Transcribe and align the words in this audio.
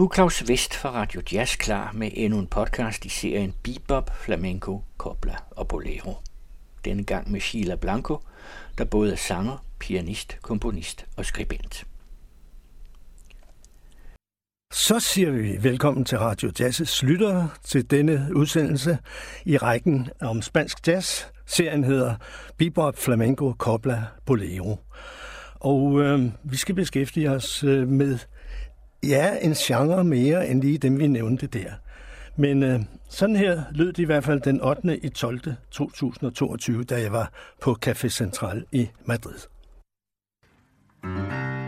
Nu 0.00 0.04
er 0.04 0.14
Claus 0.14 0.48
Vest 0.48 0.74
fra 0.74 0.90
Radio 0.90 1.22
Jazz 1.32 1.56
klar 1.56 1.92
med 1.92 2.10
endnu 2.14 2.38
en 2.38 2.46
podcast 2.46 3.04
i 3.04 3.08
serien 3.08 3.54
Bebop, 3.62 4.10
Flamenco, 4.16 4.84
Copla 4.98 5.36
og 5.50 5.68
Bolero. 5.68 6.14
Denne 6.84 7.04
gang 7.04 7.30
med 7.30 7.40
Sheila 7.40 7.74
Blanco, 7.74 8.18
der 8.78 8.84
både 8.84 9.12
er 9.12 9.16
sanger, 9.16 9.64
pianist, 9.78 10.38
komponist 10.42 11.06
og 11.16 11.24
skribent. 11.26 11.86
Så 14.72 15.00
siger 15.00 15.30
vi 15.30 15.62
velkommen 15.62 16.04
til 16.04 16.18
Radio 16.18 16.52
Jazz's 16.60 17.06
lyttere 17.06 17.50
til 17.64 17.90
denne 17.90 18.30
udsendelse 18.34 18.98
i 19.44 19.56
rækken 19.56 20.08
om 20.20 20.42
spansk 20.42 20.88
jazz. 20.88 21.24
Serien 21.46 21.84
hedder 21.84 22.14
Bebop, 22.56 22.96
Flamenco, 22.96 23.54
Copla, 23.58 24.04
Bolero. 24.26 24.78
Og 25.54 26.00
øh, 26.00 26.30
vi 26.44 26.56
skal 26.56 26.74
beskæftige 26.74 27.30
os 27.30 27.64
øh, 27.64 27.88
med 27.88 28.18
ja, 29.02 29.36
en 29.40 29.54
genre 29.54 30.04
mere 30.04 30.48
end 30.48 30.62
lige 30.62 30.78
dem, 30.78 30.98
vi 30.98 31.06
nævnte 31.06 31.46
der. 31.46 31.70
Men 32.36 32.62
øh, 32.62 32.80
sådan 33.08 33.36
her 33.36 33.62
lød 33.70 33.92
det 33.92 34.02
i 34.02 34.06
hvert 34.06 34.24
fald 34.24 34.40
den 34.40 34.60
8. 34.60 34.98
i 35.04 35.08
12. 35.08 35.40
2022, 35.70 36.84
da 36.84 37.00
jeg 37.00 37.12
var 37.12 37.32
på 37.60 37.76
Café 37.86 38.08
Central 38.08 38.64
i 38.72 38.88
Madrid. 39.04 39.38
thank 41.02 41.32
you 41.32 41.59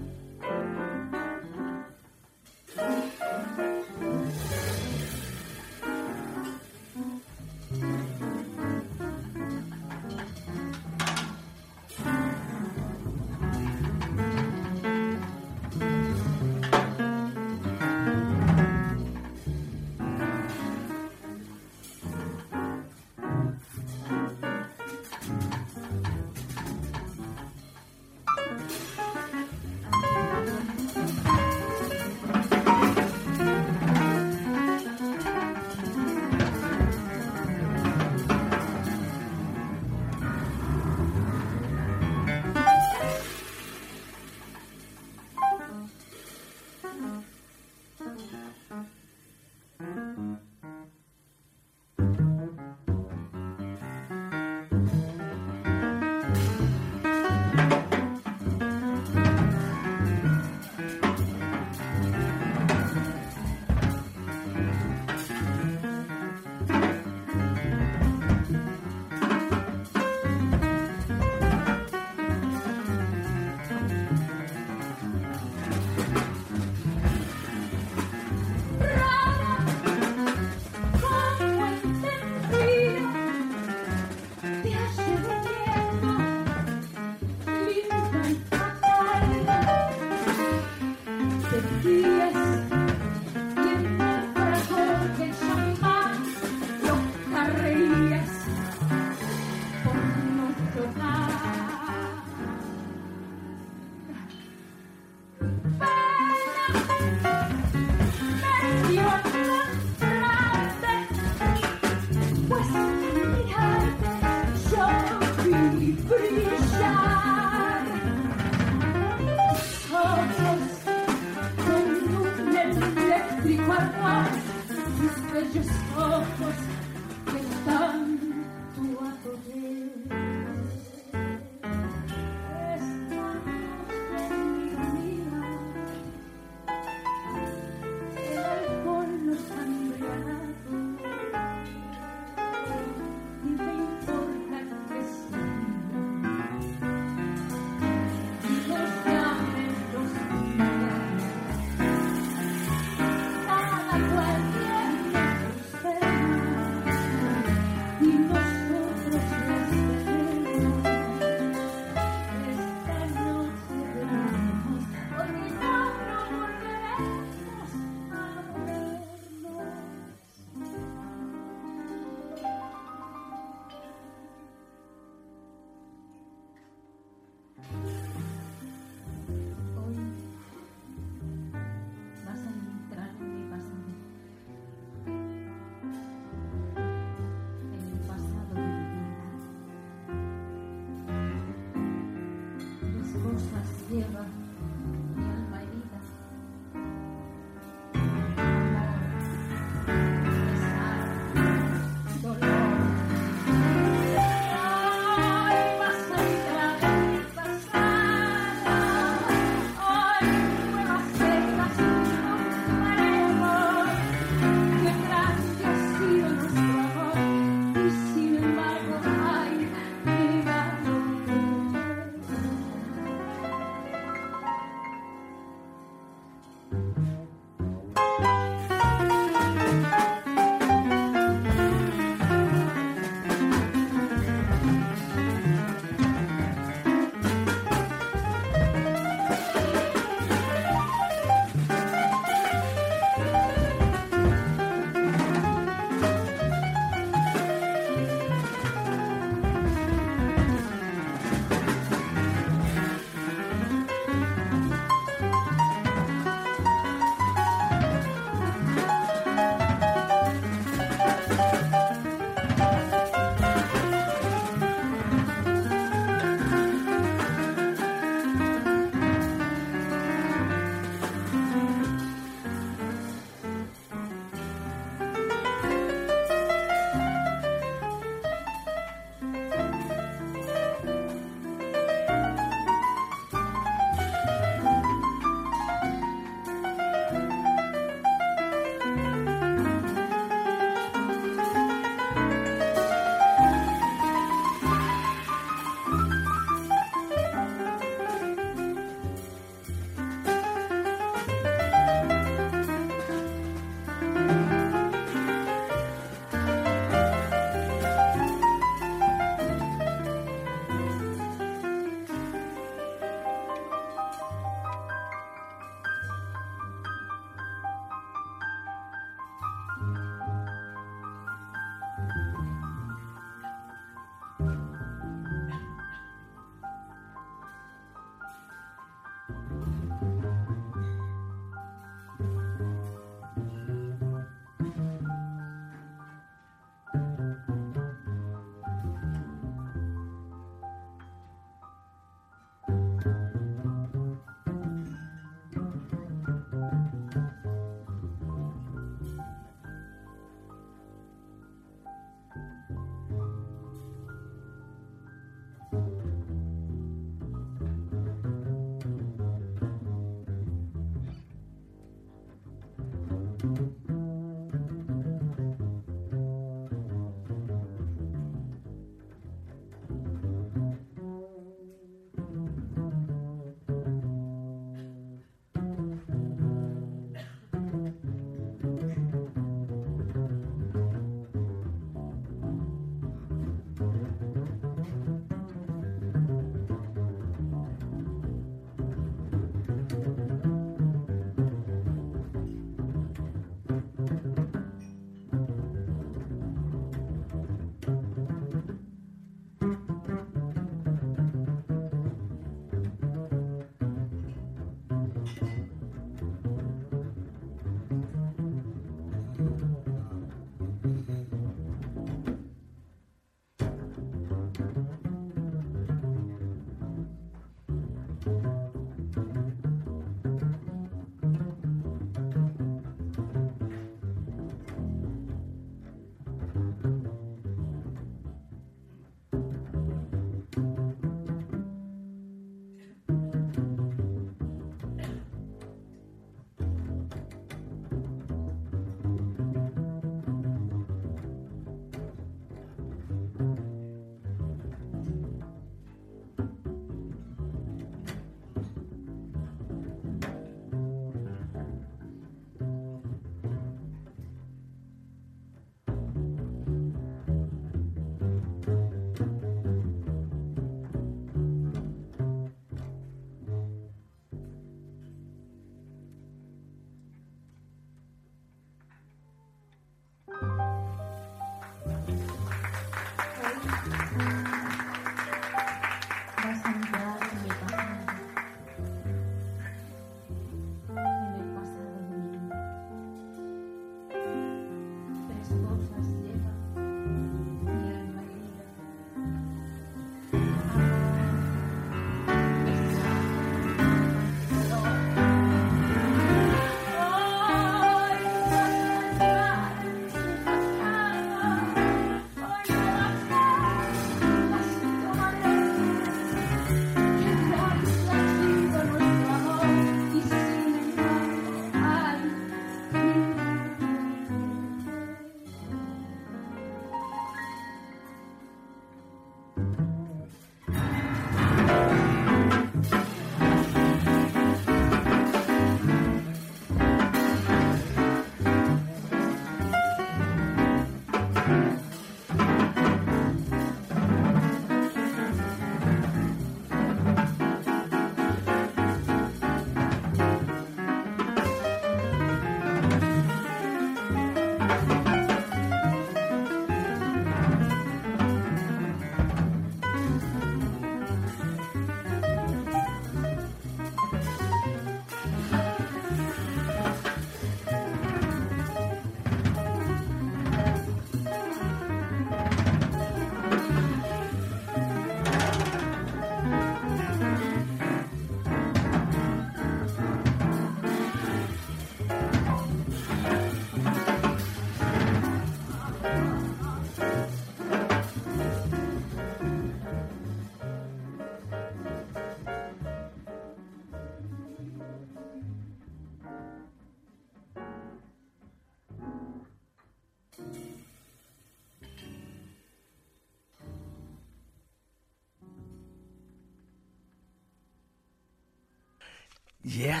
Ja, 599.78 600.00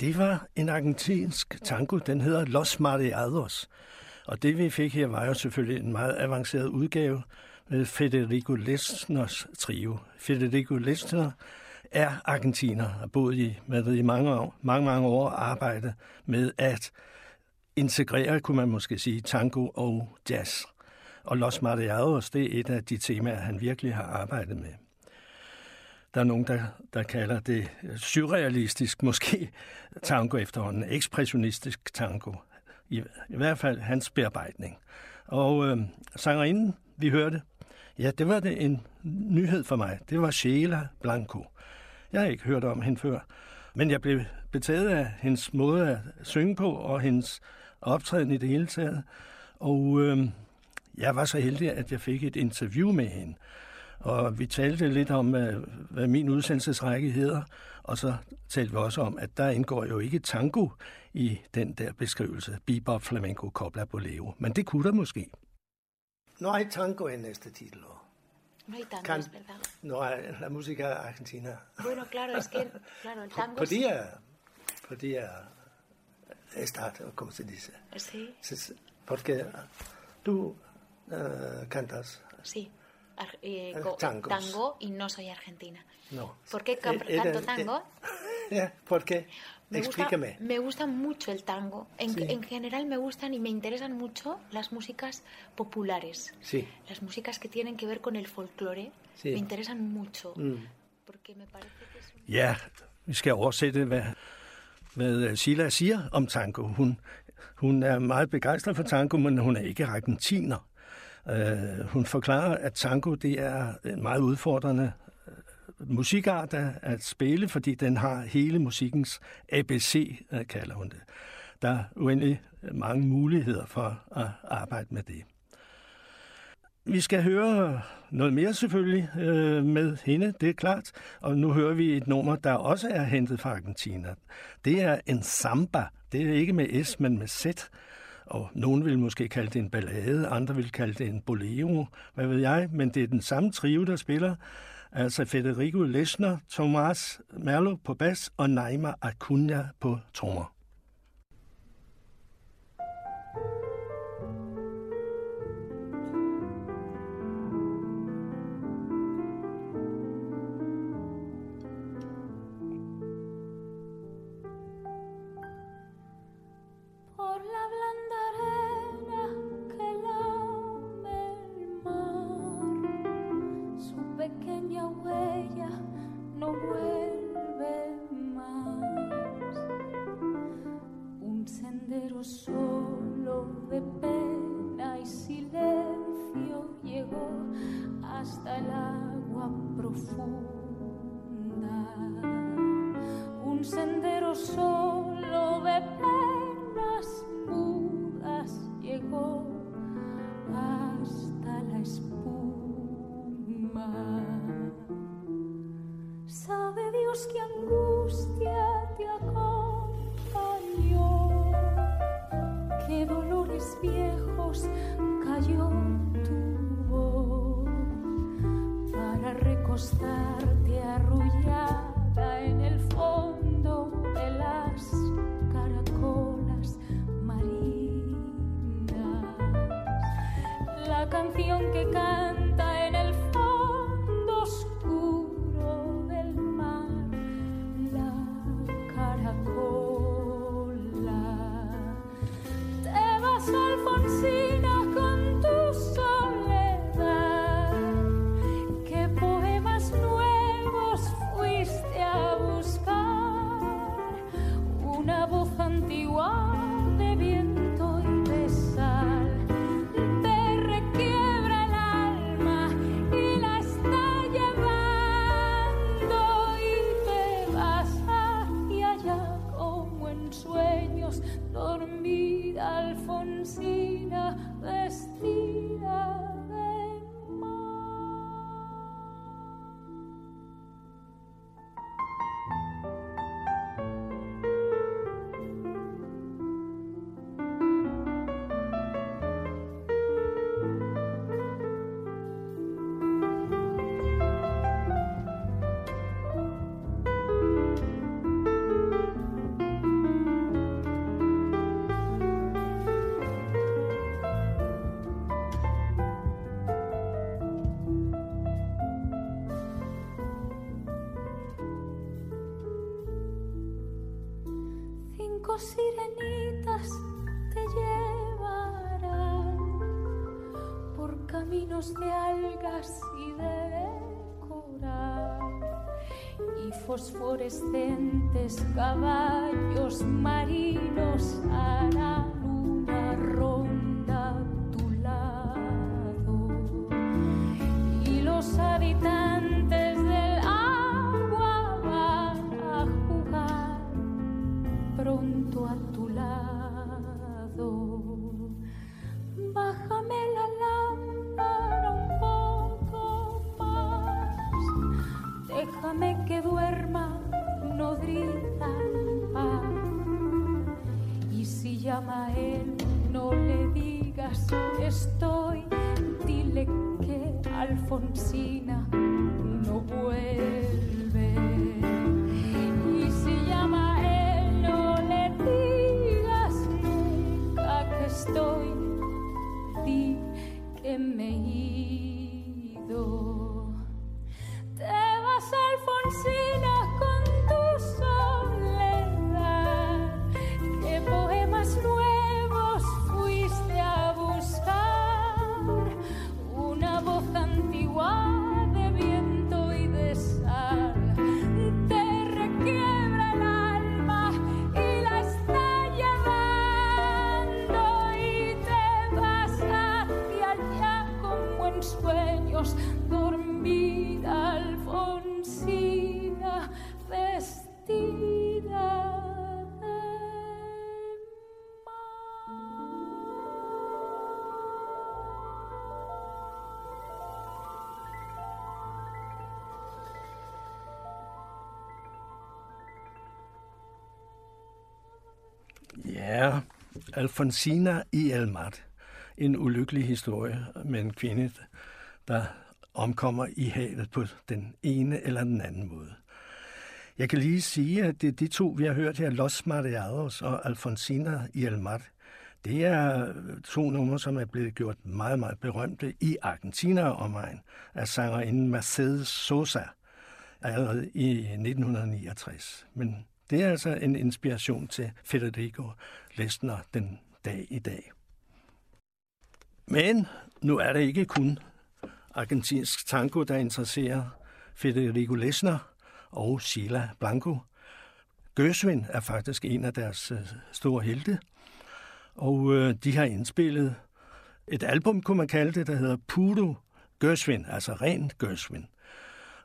det 0.00 0.18
var 0.18 0.46
en 0.56 0.68
argentinsk 0.68 1.64
tango. 1.64 1.98
Den 1.98 2.20
hedder 2.20 2.44
Los 2.44 2.80
Mariados. 2.80 3.68
Og 4.26 4.42
det 4.42 4.58
vi 4.58 4.70
fik 4.70 4.94
her 4.94 5.06
var 5.06 5.26
jo 5.26 5.34
selvfølgelig 5.34 5.84
en 5.84 5.92
meget 5.92 6.16
avanceret 6.18 6.66
udgave 6.66 7.22
med 7.68 7.84
Federico 7.84 8.54
Lesners 8.54 9.46
trio. 9.58 9.98
Federico 10.18 10.76
Lesner 10.76 11.30
er 11.90 12.10
argentiner 12.24 12.88
og 13.02 13.12
boet 13.12 13.34
i 13.34 13.58
Madrid 13.66 13.94
i 13.94 14.02
mange 14.02 14.30
år, 14.30 14.54
mange, 14.62 14.86
mange 14.86 15.08
år 15.08 15.28
og 15.28 15.50
arbejdet 15.50 15.94
med 16.26 16.52
at 16.58 16.90
integrere, 17.76 18.40
kunne 18.40 18.56
man 18.56 18.68
måske 18.68 18.98
sige, 18.98 19.20
tango 19.20 19.68
og 19.74 20.16
jazz. 20.30 20.62
Og 21.24 21.36
Los 21.36 21.62
Mariados, 21.62 22.30
det 22.30 22.56
er 22.56 22.60
et 22.60 22.70
af 22.70 22.84
de 22.84 22.96
temaer, 22.96 23.40
han 23.40 23.60
virkelig 23.60 23.94
har 23.94 24.04
arbejdet 24.04 24.56
med. 24.56 24.85
Der 26.16 26.22
er 26.22 26.26
nogen, 26.26 26.44
der, 26.44 26.62
der 26.94 27.02
kalder 27.02 27.40
det 27.40 27.68
øh, 27.82 27.96
surrealistisk, 27.96 29.02
måske 29.08 29.50
tango 30.02 30.36
efterhånden, 30.36 30.84
ekspressionistisk 30.88 31.94
tango. 31.94 32.32
I, 32.88 33.02
i 33.28 33.36
hvert 33.36 33.58
fald 33.58 33.80
hans 33.80 34.10
bearbejdning. 34.10 34.78
Og 35.26 35.66
øh, 35.66 35.78
sangerinden, 36.16 36.74
vi 36.96 37.10
hørte, 37.10 37.42
ja, 37.98 38.10
det 38.10 38.28
var 38.28 38.40
det 38.40 38.64
en 38.64 38.80
nyhed 39.30 39.64
for 39.64 39.76
mig. 39.76 39.98
Det 40.10 40.20
var 40.20 40.30
Sheila 40.30 40.86
Blanco. 41.02 41.46
Jeg 42.12 42.20
har 42.20 42.28
ikke 42.28 42.44
hørt 42.44 42.64
om 42.64 42.82
hende 42.82 43.00
før, 43.00 43.18
men 43.74 43.90
jeg 43.90 44.00
blev 44.00 44.20
betaget 44.50 44.88
af 44.88 45.06
hendes 45.18 45.54
måde 45.54 45.90
at 45.90 45.98
synge 46.22 46.56
på, 46.56 46.70
og 46.70 47.00
hendes 47.00 47.40
optræden 47.80 48.30
i 48.30 48.36
det 48.36 48.48
hele 48.48 48.66
taget. 48.66 49.02
Og 49.60 50.00
øh, 50.00 50.28
jeg 50.98 51.16
var 51.16 51.24
så 51.24 51.38
heldig, 51.38 51.72
at 51.72 51.92
jeg 51.92 52.00
fik 52.00 52.24
et 52.24 52.36
interview 52.36 52.92
med 52.92 53.06
hende. 53.06 53.34
Og 54.06 54.38
vi 54.38 54.46
talte 54.46 54.88
lidt 54.88 55.10
om, 55.10 55.30
hvad 55.90 56.06
min 56.06 56.28
udsendelsesrække 56.28 57.10
hedder, 57.10 57.42
og 57.82 57.98
så 57.98 58.16
talte 58.48 58.70
vi 58.70 58.76
også 58.76 59.00
om, 59.00 59.18
at 59.18 59.36
der 59.36 59.48
indgår 59.48 59.84
jo 59.84 59.98
ikke 59.98 60.18
tango 60.18 60.68
i 61.14 61.40
den 61.54 61.72
der 61.72 61.92
beskrivelse. 61.92 62.58
Bebop, 62.66 63.02
flamenco, 63.02 63.50
copla, 63.50 63.84
bolero. 63.84 64.34
Men 64.38 64.52
det 64.52 64.66
kunne 64.66 64.84
der 64.84 64.92
måske. 64.92 65.30
No 66.40 66.52
hay 66.52 66.66
tango 66.70 67.08
en 67.08 67.24
este 67.24 67.50
título. 67.50 67.86
No 68.66 68.76
hay 68.76 68.84
tango, 68.84 69.04
Can... 69.04 69.20
es 69.20 69.32
verdad. 69.32 69.60
No, 69.82 70.00
la 70.40 70.48
música 70.48 70.86
argentina. 71.08 71.50
Bueno, 71.82 72.04
claro, 72.10 72.36
es 72.38 72.48
que 72.48 72.70
claro, 73.02 73.22
el 73.22 73.30
tango... 73.30 73.56
Podía, 73.56 74.20
podía 74.88 75.28
estar, 76.56 76.92
como 77.14 77.30
se 77.30 77.44
dice. 77.44 77.72
Sí. 77.96 78.34
Porque 79.06 79.46
tú 80.22 80.54
uh, 81.10 81.68
cantas. 81.68 82.22
Sí. 82.42 82.70
Eh, 83.42 83.74
tango 83.98 84.76
y 84.80 84.90
no 84.90 85.08
soy 85.08 85.28
argentina. 85.28 85.84
No. 86.10 86.36
¿Por 86.50 86.62
qué 86.62 86.78
canto 86.78 87.40
tango? 87.42 87.82
¿Por 88.88 89.04
qué? 89.04 89.26
Me 89.70 89.78
Explíqueme. 89.78 90.28
Gusta, 90.28 90.44
me 90.44 90.58
gusta 90.58 90.86
mucho 90.86 91.32
el 91.32 91.42
tango. 91.42 91.88
En, 91.98 92.14
sí. 92.14 92.24
en, 92.28 92.42
general 92.42 92.86
me 92.86 92.96
gustan 92.96 93.34
y 93.34 93.40
me 93.40 93.48
interesan 93.48 93.92
mucho 93.92 94.38
las 94.52 94.70
músicas 94.72 95.22
populares. 95.56 96.32
Sí. 96.40 96.68
Las 96.88 97.02
músicas 97.02 97.40
que 97.40 97.48
tienen 97.48 97.76
que 97.76 97.86
ver 97.86 98.00
con 98.00 98.14
el 98.14 98.28
folclore. 98.28 98.92
Sí. 99.16 99.32
Me 99.32 99.38
interesan 99.38 99.80
mucho. 99.80 100.34
Mm. 100.36 100.66
Porque 101.04 101.34
me 101.34 101.46
parece 101.46 101.84
que 101.92 101.98
es 101.98 102.12
un... 102.14 102.34
Ja, 102.34 102.56
vi 103.06 103.14
skal 103.14 103.32
oversætte, 103.32 103.84
hvad, 103.84 104.02
hvad 104.94 105.36
Sheila 105.36 105.68
siger 105.68 106.08
om 106.12 106.26
tango. 106.26 106.62
Hun, 106.62 107.00
hun 107.56 107.82
er 107.82 107.98
meget 107.98 108.30
begejstret 108.30 108.76
for 108.76 108.82
tango, 108.82 109.16
men 109.16 109.38
hun 109.38 109.56
er 109.56 109.60
ikke 109.60 109.84
argentiner. 109.84 110.58
Øh, 111.30 111.86
hun 111.86 112.06
forklarer, 112.06 112.56
at 112.56 112.72
tango 112.72 113.14
det 113.14 113.40
er 113.40 113.72
en 113.84 114.02
meget 114.02 114.20
udfordrende 114.20 114.92
øh, 115.28 115.90
musikart 115.90 116.54
at 116.82 117.04
spille, 117.04 117.48
fordi 117.48 117.74
den 117.74 117.96
har 117.96 118.20
hele 118.20 118.58
musikkens 118.58 119.20
ABC, 119.52 120.24
øh, 120.32 120.46
kalder 120.46 120.74
hun 120.74 120.88
det. 120.88 121.00
Der 121.62 121.68
er 121.68 121.84
uendelig 121.96 122.42
mange 122.72 123.06
muligheder 123.06 123.66
for 123.66 124.02
at 124.16 124.28
arbejde 124.44 124.86
med 124.90 125.02
det. 125.02 125.24
Vi 126.84 127.00
skal 127.00 127.22
høre 127.22 127.80
noget 128.10 128.32
mere 128.32 128.54
selvfølgelig 128.54 129.08
øh, 129.18 129.64
med 129.64 129.96
hende, 130.04 130.32
det 130.40 130.48
er 130.48 130.52
klart. 130.52 130.90
Og 131.20 131.38
nu 131.38 131.52
hører 131.52 131.74
vi 131.74 131.96
et 131.96 132.06
nummer, 132.06 132.36
der 132.36 132.52
også 132.52 132.88
er 132.88 133.02
hentet 133.02 133.40
fra 133.40 133.50
Argentina. 133.50 134.14
Det 134.64 134.82
er 134.82 135.00
en 135.06 135.22
samba. 135.22 135.84
Det 136.12 136.28
er 136.28 136.32
ikke 136.32 136.52
med 136.52 136.84
S, 136.84 137.00
men 137.00 137.18
med 137.18 137.26
Z. 137.26 137.46
Og 138.26 138.50
nogen 138.54 138.84
vil 138.84 138.98
måske 138.98 139.28
kalde 139.28 139.50
det 139.50 139.58
en 139.58 139.70
ballade, 139.70 140.26
andre 140.26 140.54
vil 140.56 140.72
kalde 140.72 140.94
det 140.94 141.08
en 141.08 141.20
bolero, 141.20 141.86
hvad 142.14 142.26
ved 142.26 142.38
jeg, 142.38 142.68
men 142.72 142.88
det 142.88 143.02
er 143.02 143.06
den 143.06 143.22
samme 143.22 143.52
trio, 143.52 143.84
der 143.84 143.96
spiller. 143.96 144.34
Altså 144.92 145.24
Federico 145.24 145.82
Lesner, 145.82 146.36
Tomás 146.52 147.20
Merlo 147.38 147.76
på 147.84 147.94
bas 147.94 148.32
og 148.36 148.50
Naima 148.50 148.94
Acuna 149.02 149.68
på 149.80 149.98
trommer. 150.14 150.55
Sirenitas 315.58 316.90
te 317.52 317.60
llevarán 317.74 319.58
por 320.94 321.26
caminos 321.26 321.94
de 321.94 322.10
algas 322.12 323.00
y 323.18 323.32
de 323.32 323.88
coral 324.46 325.40
y 326.66 326.72
fosforescentes 326.86 328.64
caballos 328.74 330.02
marinos 330.02 331.40
harán 331.50 332.35
Ja, 436.26 436.60
Alfonsina 437.14 438.02
i 438.12 438.30
Elmat. 438.30 438.84
En 439.38 439.56
ulykkelig 439.56 440.06
historie 440.06 440.66
med 440.84 441.00
en 441.00 441.12
kvinde, 441.12 441.50
der 442.28 442.44
omkommer 442.94 443.46
i 443.56 443.64
havet 443.64 444.10
på 444.10 444.24
den 444.48 444.74
ene 444.82 445.22
eller 445.22 445.44
den 445.44 445.60
anden 445.60 445.88
måde. 445.88 446.14
Jeg 447.18 447.28
kan 447.28 447.38
lige 447.38 447.62
sige, 447.62 448.04
at 448.04 448.22
det 448.22 448.28
er 448.28 448.32
de 448.32 448.48
to, 448.48 448.74
vi 448.78 448.84
har 448.84 448.92
hørt 448.92 449.18
her, 449.18 449.30
Los 449.30 449.66
Mariados 449.66 450.42
og 450.42 450.66
Alfonsina 450.66 451.46
i 451.54 451.64
Elmat, 451.64 452.02
det 452.64 452.84
er 452.84 453.32
to 453.64 453.90
numre, 453.90 454.18
som 454.18 454.36
er 454.36 454.44
blevet 454.44 454.74
gjort 454.74 454.96
meget, 455.04 455.38
meget 455.38 455.58
berømte 455.60 456.14
i 456.20 456.36
Argentina 456.42 457.08
og 457.08 457.16
omegn 457.16 457.60
af 457.94 458.08
sangerinden 458.08 458.68
Mercedes 458.68 459.28
Sosa 459.28 459.82
allerede 460.62 461.10
i 461.14 461.30
1969. 461.38 462.86
Men 462.94 463.26
det 463.50 463.62
er 463.62 463.70
altså 463.70 463.94
en 463.94 464.16
inspiration 464.16 464.88
til 464.88 465.12
Federico 465.24 465.90
Lesner 466.36 466.78
den 466.94 467.20
dag 467.44 467.66
i 467.70 467.78
dag. 467.78 468.12
Men 469.86 470.26
nu 470.62 470.78
er 470.78 470.92
det 470.92 471.00
ikke 471.00 471.24
kun 471.24 471.58
argentinsk 472.34 473.06
tango, 473.06 473.42
der 473.42 473.56
interesserer 473.56 474.24
Federico 474.74 475.34
Lesner 475.34 475.78
og 476.30 476.62
Sheila 476.62 477.08
Blanco. 477.18 477.58
Gershwin 478.56 479.06
er 479.08 479.20
faktisk 479.20 479.64
en 479.64 479.84
af 479.84 479.94
deres 479.94 480.30
øh, 480.30 480.38
store 480.72 481.02
helte, 481.02 481.38
og 482.34 482.72
øh, 482.74 482.94
de 483.04 483.16
har 483.16 483.24
indspillet 483.24 483.94
et 484.68 484.82
album, 484.82 485.22
kunne 485.22 485.36
man 485.36 485.48
kalde 485.48 485.72
det, 485.72 485.86
der 485.86 485.96
hedder 485.96 486.16
Puro 486.26 486.74
Gershwin, 487.20 487.64
altså 487.68 487.92
ren 487.92 488.30
Gershwin. 488.40 488.86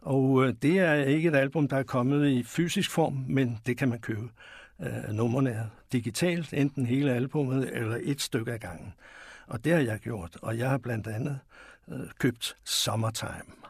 Og 0.01 0.45
øh, 0.45 0.53
det 0.61 0.79
er 0.79 0.93
ikke 0.93 1.29
et 1.29 1.35
album, 1.35 1.67
der 1.67 1.77
er 1.77 1.83
kommet 1.83 2.27
i 2.27 2.43
fysisk 2.43 2.91
form, 2.91 3.25
men 3.27 3.59
det 3.65 3.77
kan 3.77 3.89
man 3.89 3.99
købe. 3.99 4.29
Øh, 4.79 4.87
er 5.47 5.65
digitalt, 5.91 6.53
enten 6.53 6.85
hele 6.85 7.13
albummet 7.13 7.69
eller 7.73 7.97
et 8.01 8.21
stykke 8.21 8.51
af 8.51 8.59
gangen. 8.59 8.93
Og 9.47 9.65
det 9.65 9.73
har 9.73 9.79
jeg 9.79 9.99
gjort, 9.99 10.37
og 10.41 10.57
jeg 10.57 10.69
har 10.69 10.77
blandt 10.77 11.07
andet 11.07 11.39
øh, 11.91 11.99
købt 12.19 12.57
Summertime. 12.63 13.60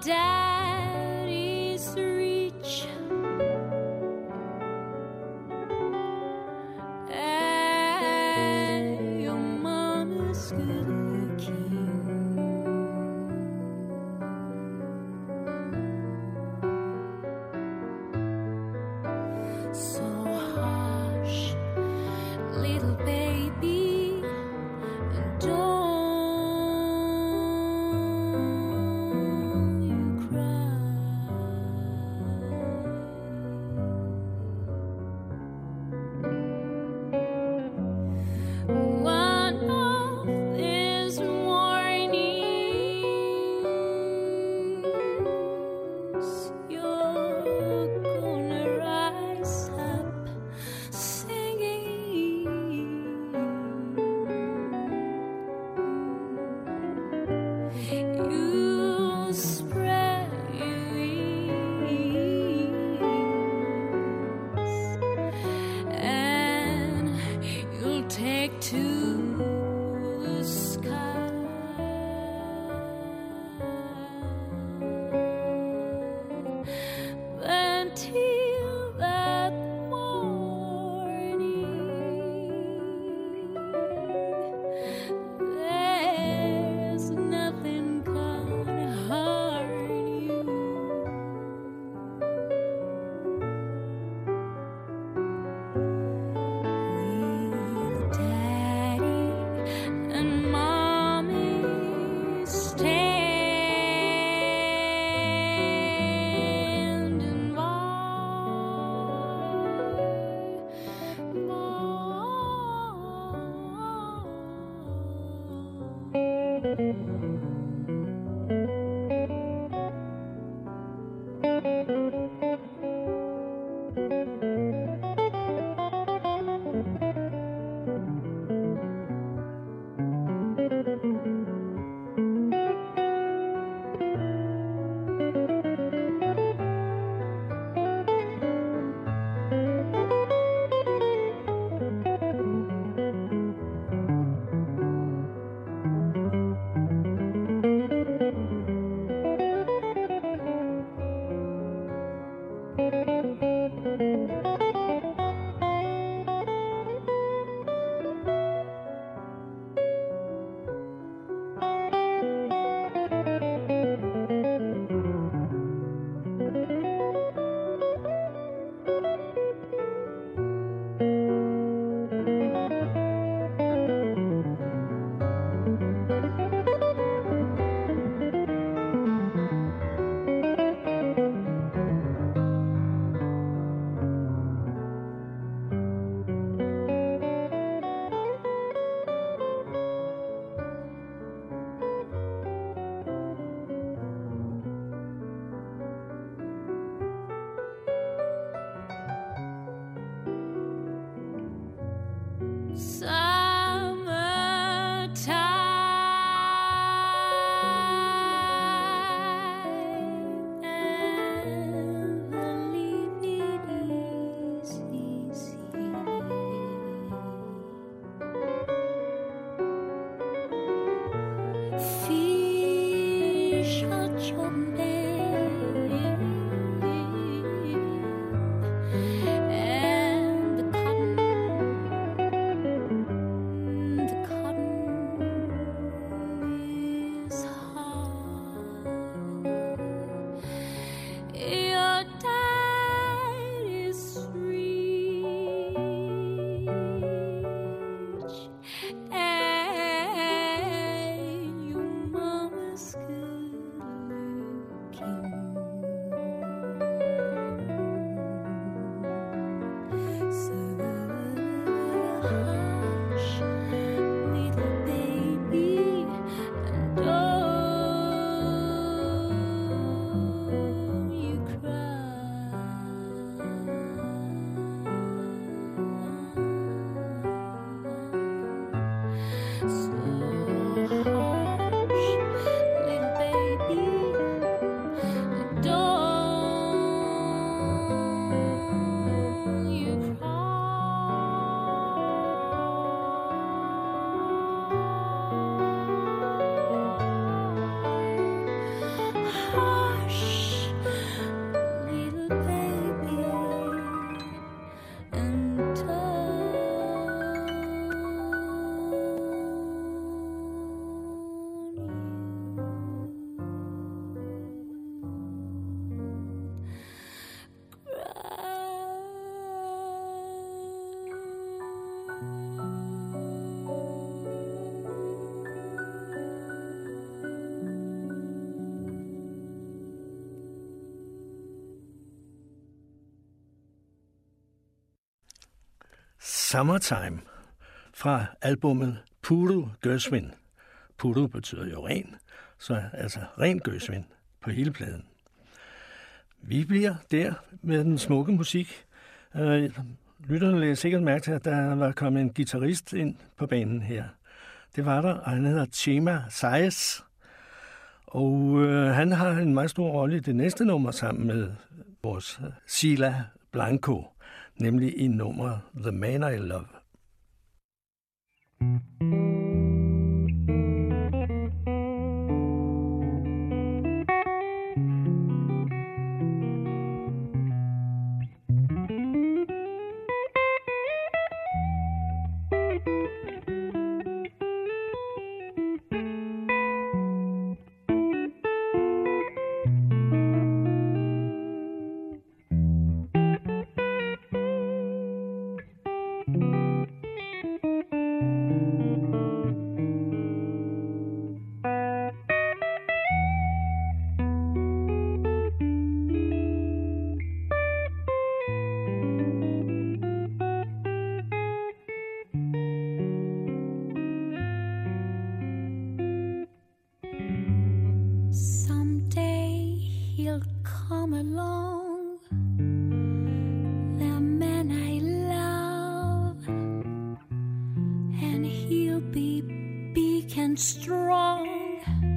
dad. 0.00 0.53
Summertime 336.54 337.18
fra 337.94 338.24
albummet 338.42 338.98
Puru 339.22 339.68
Gøsvin. 339.80 340.30
Puru 340.98 341.26
betyder 341.26 341.66
jo 341.66 341.86
ren, 341.86 342.14
så 342.58 342.82
altså 342.92 343.18
ren 343.40 343.58
gøsvin 343.58 344.04
på 344.40 344.50
hele 344.50 344.70
pladen. 344.70 345.04
Vi 346.42 346.64
bliver 346.64 346.94
der 347.10 347.34
med 347.62 347.84
den 347.84 347.98
smukke 347.98 348.32
musik. 348.32 348.84
Øh, 349.36 349.70
lytterne 350.26 350.60
lægger 350.60 350.74
sikkert 350.74 351.02
mærke 351.02 351.24
til, 351.24 351.32
at 351.32 351.44
der 351.44 351.74
var 351.74 351.92
kommet 351.92 352.20
en 352.20 352.32
guitarist 352.34 352.92
ind 352.92 353.16
på 353.36 353.46
banen 353.46 353.82
her. 353.82 354.04
Det 354.76 354.84
var 354.84 355.00
der, 355.00 355.14
og 355.14 355.30
han 355.30 355.44
hedder 355.44 355.66
Chema 355.72 356.22
Saez. 356.30 357.00
Og 358.06 358.60
øh, 358.62 358.94
han 358.94 359.12
har 359.12 359.30
en 359.30 359.54
meget 359.54 359.70
stor 359.70 359.90
rolle 359.90 360.16
i 360.16 360.20
det 360.20 360.36
næste 360.36 360.64
nummer 360.64 360.90
sammen 360.90 361.26
med 361.26 361.50
vores 362.02 362.40
Sila 362.66 363.24
Blanco, 363.52 364.13
nemlig 364.56 364.98
i 364.98 365.08
nummer 365.08 365.58
The 365.82 365.92
Man 365.92 366.34
I 366.34 366.36
Love. 366.38 366.66
thank 368.60 369.02
you 369.02 369.43
he'll 428.44 429.00
be 429.00 429.40
big 429.94 430.36
and 430.38 430.58
strong. 430.58 432.13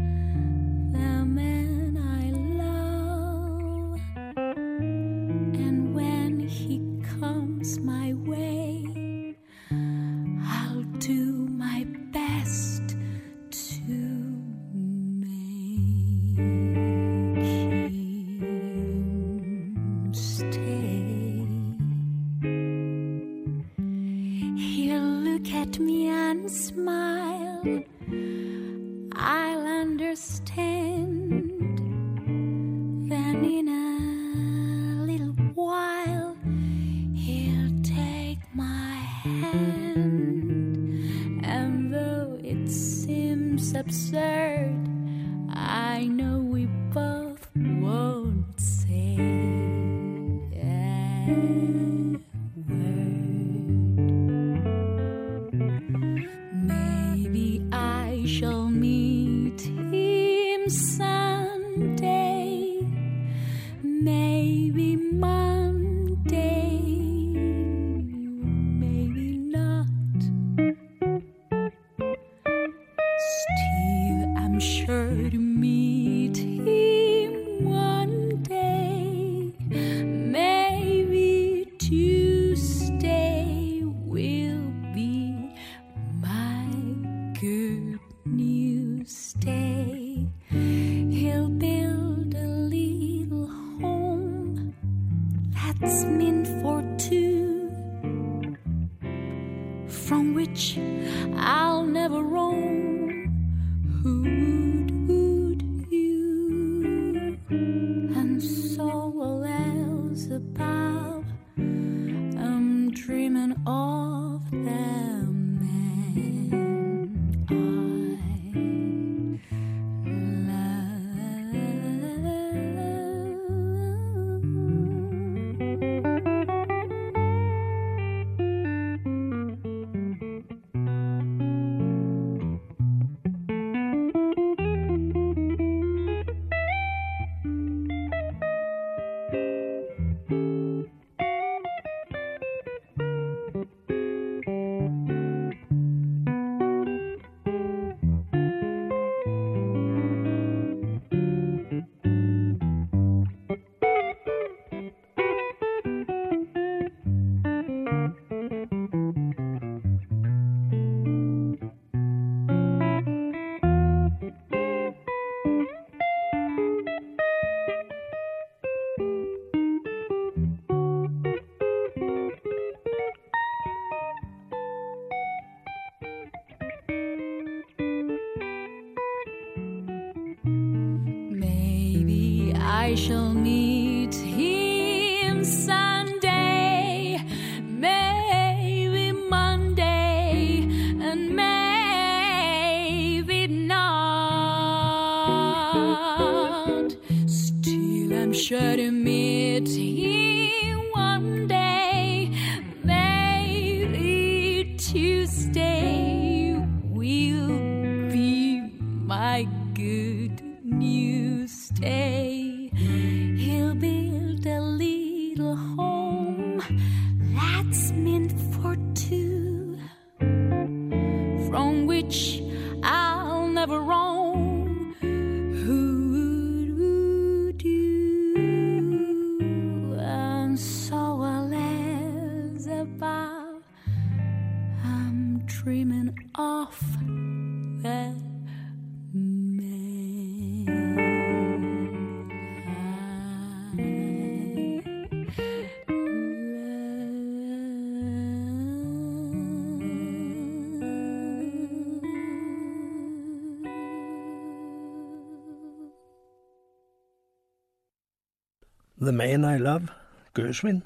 Man 259.17 259.43
I 259.43 259.57
Love, 259.57 259.87
Gershwin, 260.35 260.83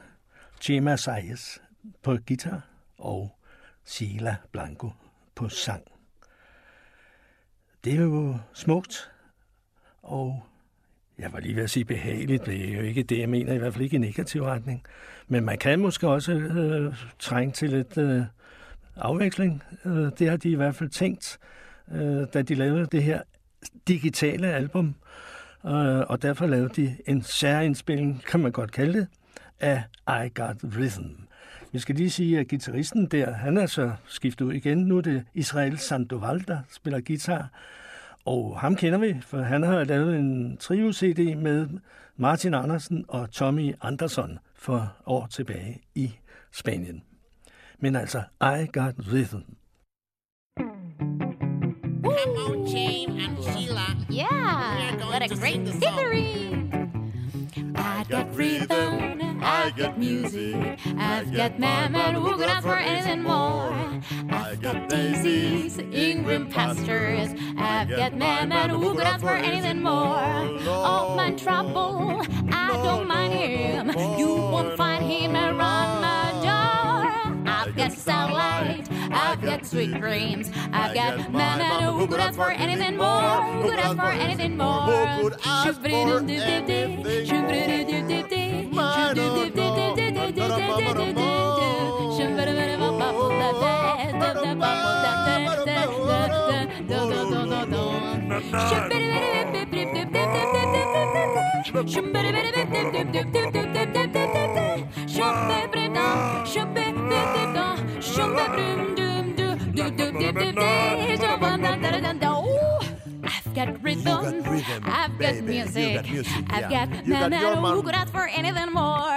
Chema 0.62 0.96
Sayes 0.96 1.62
på 2.04 2.18
guitar 2.28 2.68
og 2.98 3.36
Sheila 3.86 4.36
Blanco 4.52 4.90
på 5.36 5.50
sang. 5.50 5.84
Det 7.84 7.94
er 7.94 8.02
jo 8.02 8.38
smukt, 8.54 9.12
og 10.02 10.44
jeg 11.18 11.34
var 11.34 11.40
lige 11.40 11.56
ved 11.56 11.64
at 11.64 11.70
sige 11.70 11.86
behageligt, 11.86 12.46
det 12.46 12.70
er 12.70 12.78
jo 12.78 12.82
ikke 12.82 13.04
det, 13.04 13.20
jeg 13.20 13.30
mener, 13.30 13.54
i 13.54 13.58
hvert 13.58 13.74
fald 13.74 13.84
ikke 13.84 13.96
i 13.96 14.00
negativ 14.00 14.44
retning. 14.44 14.84
Men 15.28 15.46
man 15.46 15.58
kan 15.58 15.80
måske 15.80 16.08
også 16.08 16.32
øh, 16.32 16.96
trænge 17.20 17.52
til 17.52 17.70
lidt 17.70 17.98
øh, 17.98 18.24
afveksling. 18.96 19.64
Øh, 19.86 20.12
det 20.20 20.30
har 20.30 20.38
de 20.38 20.50
i 20.50 20.56
hvert 20.56 20.76
fald 20.76 20.90
tænkt, 20.90 21.40
øh, 21.92 22.28
da 22.34 22.42
de 22.42 22.56
lavede 22.56 22.86
det 22.86 23.04
her 23.04 23.22
digitale 23.88 24.48
album. 24.48 24.88
Øh, 24.88 25.31
Øh, 25.66 26.00
og 26.10 26.22
derfor 26.22 26.48
lavede 26.48 26.70
de 26.76 26.98
en 27.08 27.22
særindspilling, 27.22 28.24
kan 28.28 28.40
man 28.40 28.52
godt 28.52 28.72
kalde 28.72 29.00
det, 29.00 29.08
af 29.60 29.84
I 30.08 30.30
Got 30.34 30.56
Rhythm. 30.64 31.22
Vi 31.72 31.80
skal 31.80 31.96
lige 31.96 32.10
sige, 32.10 32.40
at 32.40 32.48
gitarristen 32.48 33.06
der, 33.06 33.32
han 33.32 33.58
er 33.58 33.66
så 33.66 33.92
skiftet 34.06 34.46
ud 34.46 34.54
igen. 34.54 34.78
Nu 34.78 34.98
er 34.98 35.02
det 35.02 35.26
Israel 35.34 35.78
Sandoval, 35.78 36.48
der 36.48 36.60
spiller 36.72 37.02
guitar. 37.02 37.50
Og 38.26 38.60
ham 38.60 38.76
kender 38.76 39.00
vi, 39.00 39.16
for 39.22 39.42
han 39.42 39.64
har 39.64 39.84
lavet 39.84 40.20
en 40.20 40.58
trio-CD 40.58 41.36
med 41.36 41.68
Martin 42.16 42.54
Andersen 42.54 43.06
og 43.08 43.32
Tommy 43.32 43.74
Andersson 43.82 44.40
for 44.56 44.96
år 45.06 45.28
tilbage 45.28 45.82
i 45.96 46.12
Spanien. 46.52 47.04
Men 47.80 47.96
altså, 47.96 48.22
I 48.42 48.68
Got 48.74 48.96
Rhythm. 48.98 49.42
Come 52.04 53.01
what 55.12 55.22
a 55.30 55.36
great 55.36 55.68
theory. 55.68 56.70
I 57.76 58.06
got 58.08 58.34
rhythm, 58.34 59.42
I 59.44 59.74
got 59.76 60.00
music, 60.00 60.80
I've 60.98 61.34
got 61.36 61.60
man 61.60 62.16
who 62.16 62.38
could 62.38 62.48
ask 62.48 62.66
for 62.66 62.78
anything 62.78 63.24
more. 63.24 63.74
I've 64.30 64.62
got 64.62 64.88
daisies 64.88 65.80
in 65.80 66.24
green 66.24 66.50
pastures, 66.50 67.30
I've 67.58 67.90
got 67.90 68.16
man 68.16 68.70
who 68.70 68.94
could 68.96 69.04
ask 69.04 69.20
for 69.22 69.36
anything 69.36 69.82
more. 69.82 70.70
All 70.70 71.18
my 71.18 71.32
trouble, 71.32 72.22
I 72.50 72.70
don't 72.82 73.06
mind 73.06 73.34
him. 73.34 73.90
You 74.18 74.34
won't 74.54 74.78
find 74.78 75.04
him 75.04 75.36
around 75.36 75.58
my 75.58 75.58
door. 75.58 75.68
I've 75.68 75.81
got 77.82 77.98
sunlight, 77.98 78.88
I've 79.12 79.42
got 79.42 79.66
sweet 79.66 79.94
dreams, 79.94 80.52
I've 80.72 80.94
got 80.94 81.32
man 81.32 81.84
who 81.94 82.08
could 82.08 82.20
ask 82.20 82.36
for 82.36 82.52
anything 82.52 82.98
more. 82.98 83.42
Who 83.62 83.70
could 83.70 83.80
ask 83.80 83.96
for 83.96 84.12
anything 84.12 84.58
more? 84.58 84.82
Who 84.82 85.30
could 85.30 85.40
ask 85.44 85.80
for 85.82 85.88
anything? 85.88 86.62
I've 113.52 113.56
got 113.56 113.84
rhythm, 113.84 114.44
rhythm, 114.44 114.84
I've 114.86 115.20
got 115.20 115.36
music, 115.44 116.10
music, 116.10 116.34
I've 116.50 116.72
yeah. 116.72 116.86
got 116.86 117.06
man 117.06 117.58
who 117.58 117.84
could 117.84 117.96
ask 117.96 118.12
for 118.14 118.26
anything 118.28 118.72
more. 118.72 119.12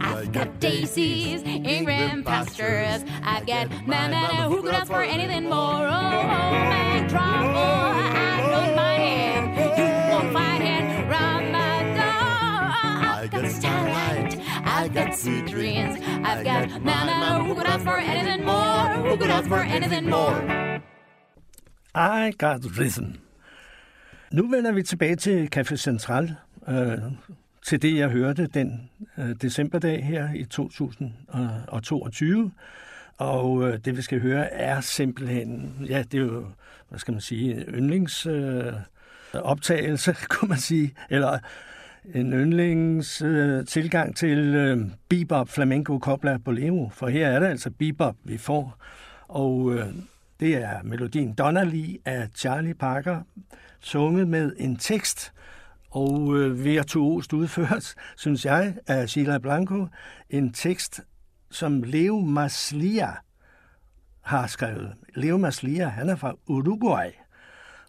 I've 0.00 0.32
got 0.32 0.58
daisies 0.60 1.42
in 1.42 1.84
green 1.84 2.24
pastures, 2.24 3.04
I've 3.22 3.46
got 3.46 3.68
man 3.86 4.50
who 4.50 4.62
could 4.62 4.74
ask 4.74 4.90
for 4.90 5.02
anything 5.02 5.44
more. 5.44 5.54
Oh, 5.54 5.90
my 5.90 7.06
trouble, 7.06 7.58
I 7.58 8.38
don't 8.40 8.54
oh, 8.54 8.72
oh, 8.72 8.76
mind 8.76 8.95
got 14.96 15.14
sweet 15.14 15.46
dreams, 15.46 15.94
I've 16.24 16.44
got 16.44 16.84
man 16.84 17.46
who 17.46 17.54
could 17.54 17.66
ask 17.66 17.84
for 17.84 17.98
anything 17.98 18.44
more. 18.44 19.08
Who 19.08 19.16
could 19.16 19.30
ask 19.30 19.48
for 19.48 19.62
anything 19.76 20.08
more? 20.08 20.34
I 21.94 22.32
Got 22.38 22.60
Rhythm. 22.78 23.10
Nu 24.32 24.50
vender 24.50 24.72
vi 24.72 24.82
tilbage 24.82 25.16
til 25.16 25.48
Café 25.56 25.76
Central, 25.76 26.34
øh, 26.68 26.98
til 27.66 27.82
det 27.82 27.96
jeg 27.96 28.08
hørte 28.08 28.46
den 28.46 28.90
øh, 29.18 29.30
decemberdag 29.42 30.04
her 30.04 30.28
i 30.34 30.44
2022. 30.44 32.52
Og 33.18 33.68
øh, 33.68 33.78
det 33.84 33.96
vi 33.96 34.02
skal 34.02 34.20
høre 34.20 34.52
er 34.52 34.80
simpelthen, 34.80 35.76
ja 35.88 36.02
det 36.12 36.20
er 36.20 36.24
jo, 36.24 36.46
hvad 36.88 36.98
skal 36.98 37.12
man 37.12 37.20
sige, 37.20 37.64
yndlings 37.68 38.26
øh, 38.26 38.72
optagelse, 39.32 40.16
kunne 40.30 40.48
man 40.48 40.58
sige, 40.58 40.94
eller 41.10 41.38
en 42.14 42.32
yndlings 42.32 43.22
øh, 43.22 43.66
tilgang 43.66 44.16
til 44.16 44.38
øh, 44.38 44.78
bebop, 45.08 45.48
flamenco, 45.48 45.98
copla, 45.98 46.36
bolero, 46.36 46.90
for 46.92 47.08
her 47.08 47.28
er 47.28 47.40
det 47.40 47.46
altså 47.46 47.70
bebop, 47.70 48.16
vi 48.24 48.38
får. 48.38 48.76
Og 49.28 49.74
øh, 49.74 49.86
det 50.40 50.54
er 50.56 50.82
melodien 50.82 51.34
Donnelly 51.34 51.96
af 52.04 52.28
Charlie 52.34 52.74
Parker, 52.74 53.20
sunget 53.80 54.28
med 54.28 54.52
en 54.58 54.76
tekst, 54.76 55.32
og 55.90 56.36
øh, 56.36 56.64
virtuost 56.64 57.32
udført, 57.32 57.94
synes 58.16 58.44
jeg, 58.44 58.74
af 58.86 59.08
Sheila 59.08 59.38
Blanco, 59.38 59.86
en 60.30 60.52
tekst, 60.52 61.00
som 61.50 61.82
Leo 61.82 62.20
Maslia 62.20 63.10
har 64.20 64.46
skrevet. 64.46 64.94
Leo 65.14 65.36
Maslia, 65.36 65.88
han 65.88 66.08
er 66.08 66.16
fra 66.16 66.34
Uruguay, 66.46 67.10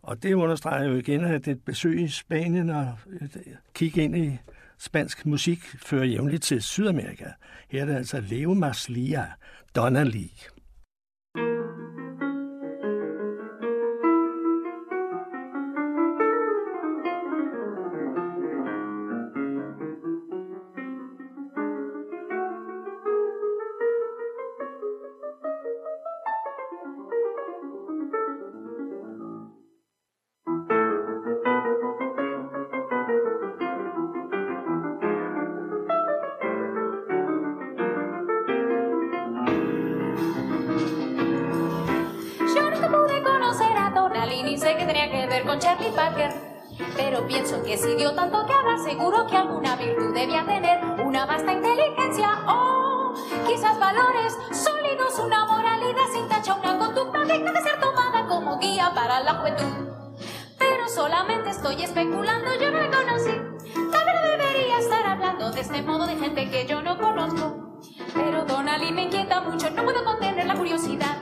og 0.08 0.24
det 0.24 0.34
understreger 0.34 0.84
jo 0.84 0.96
igen, 0.96 1.24
at 1.26 1.48
et 1.48 1.62
besøg 1.62 2.02
i 2.02 2.08
Spanien 2.08 2.70
og 2.70 2.94
et 3.22 3.38
øh, 3.48 3.54
kig 3.74 3.98
ind 3.98 4.18
i 4.18 4.38
spansk 4.78 5.26
musik 5.26 5.60
fører 5.64 6.06
jævnligt 6.06 6.44
til 6.44 6.62
Sydamerika. 6.62 7.26
Her 7.70 7.82
er 7.82 7.86
det 7.86 7.96
altså 7.96 8.22
Leo 8.22 8.54
Maslia, 8.54 9.26
Donna 9.76 10.04
Lee. 10.04 10.30
Especulando, 61.98 62.54
yo 62.62 62.70
le 62.70 62.90
conocí. 62.92 63.32
Tal 63.74 64.06
vez 64.06 64.38
debería 64.38 64.78
estar 64.78 65.08
hablando 65.08 65.52
de 65.52 65.62
este 65.62 65.82
modo 65.82 66.06
de 66.06 66.16
gente 66.16 66.50
que 66.50 66.68
yo 66.68 66.82
no 66.84 66.96
conozco. 66.96 67.80
Pero 68.14 68.46
Donald 68.46 68.92
me 68.92 69.04
inquieta 69.04 69.42
mucho, 69.42 69.70
no 69.72 69.84
puedo 69.84 70.04
contener 70.04 70.46
la 70.46 70.56
curiosidad. 70.56 71.18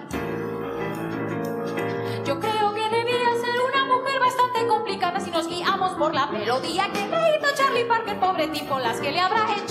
Yo 2.26 2.40
creo 2.42 2.74
que 2.74 2.90
debía 2.90 3.32
ser 3.40 3.62
una 3.70 3.86
mujer 3.86 4.20
bastante 4.20 4.68
complicada 4.68 5.20
si 5.22 5.32
nos 5.32 5.48
guiamos 5.48 5.94
por 5.94 6.14
la 6.14 6.26
melodía 6.28 6.92
que 6.92 7.08
le 7.08 7.38
hizo 7.38 7.56
Charlie 7.56 7.86
Parker, 7.86 8.20
pobre 8.20 8.48
tipo, 8.48 8.78
las 8.78 9.00
que 9.00 9.12
le 9.12 9.20
habrá 9.22 9.46
hecho 9.56 9.65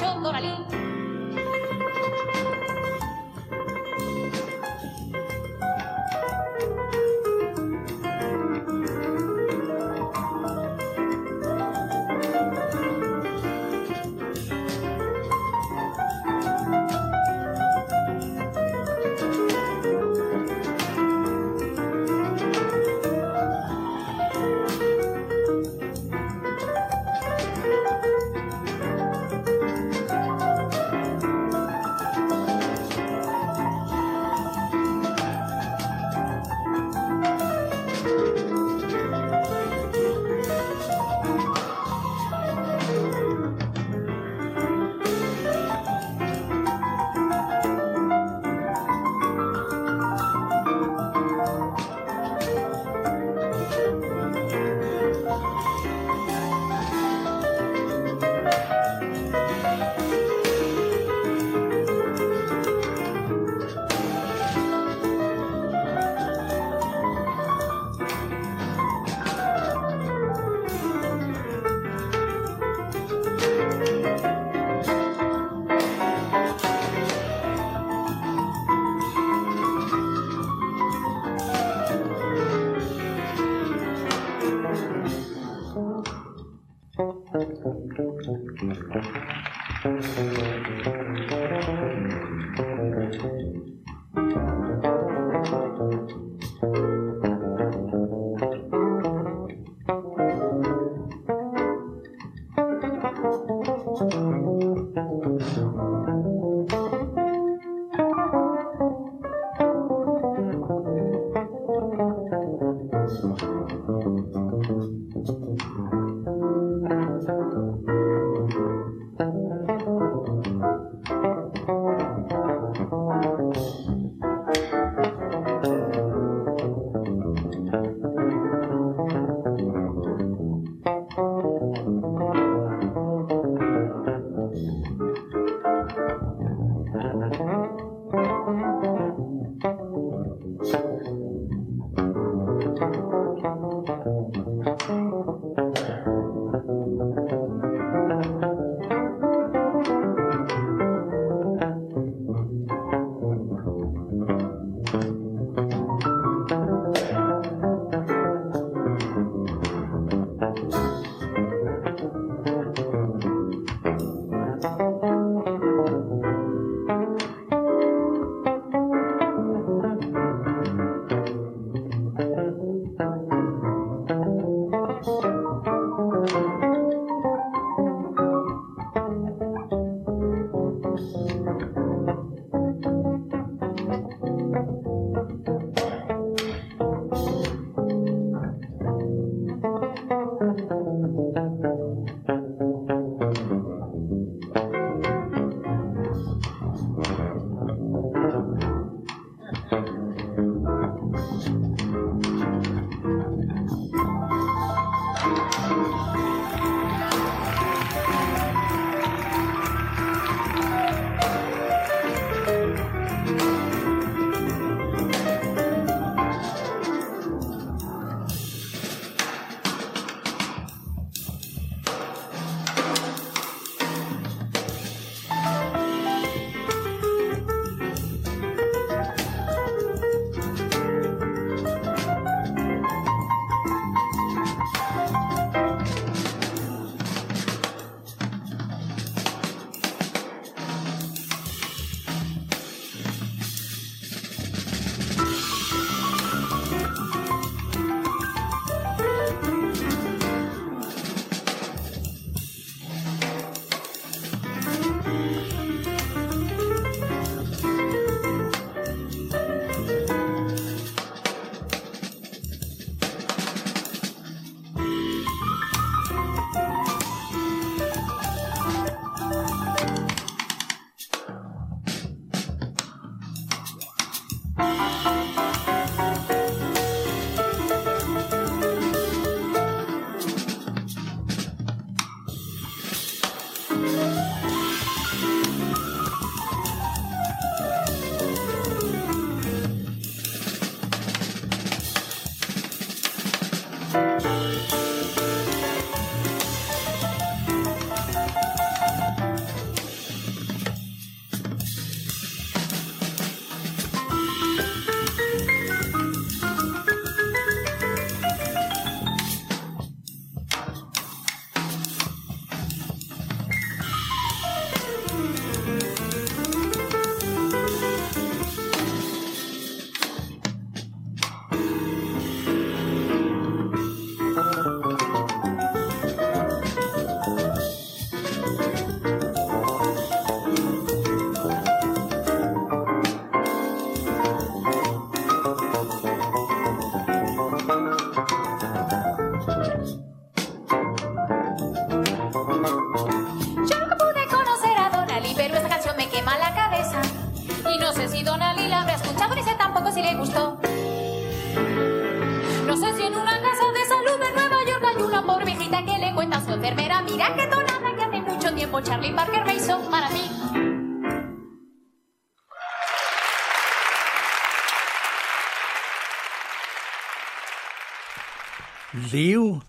Leo 369.15 369.61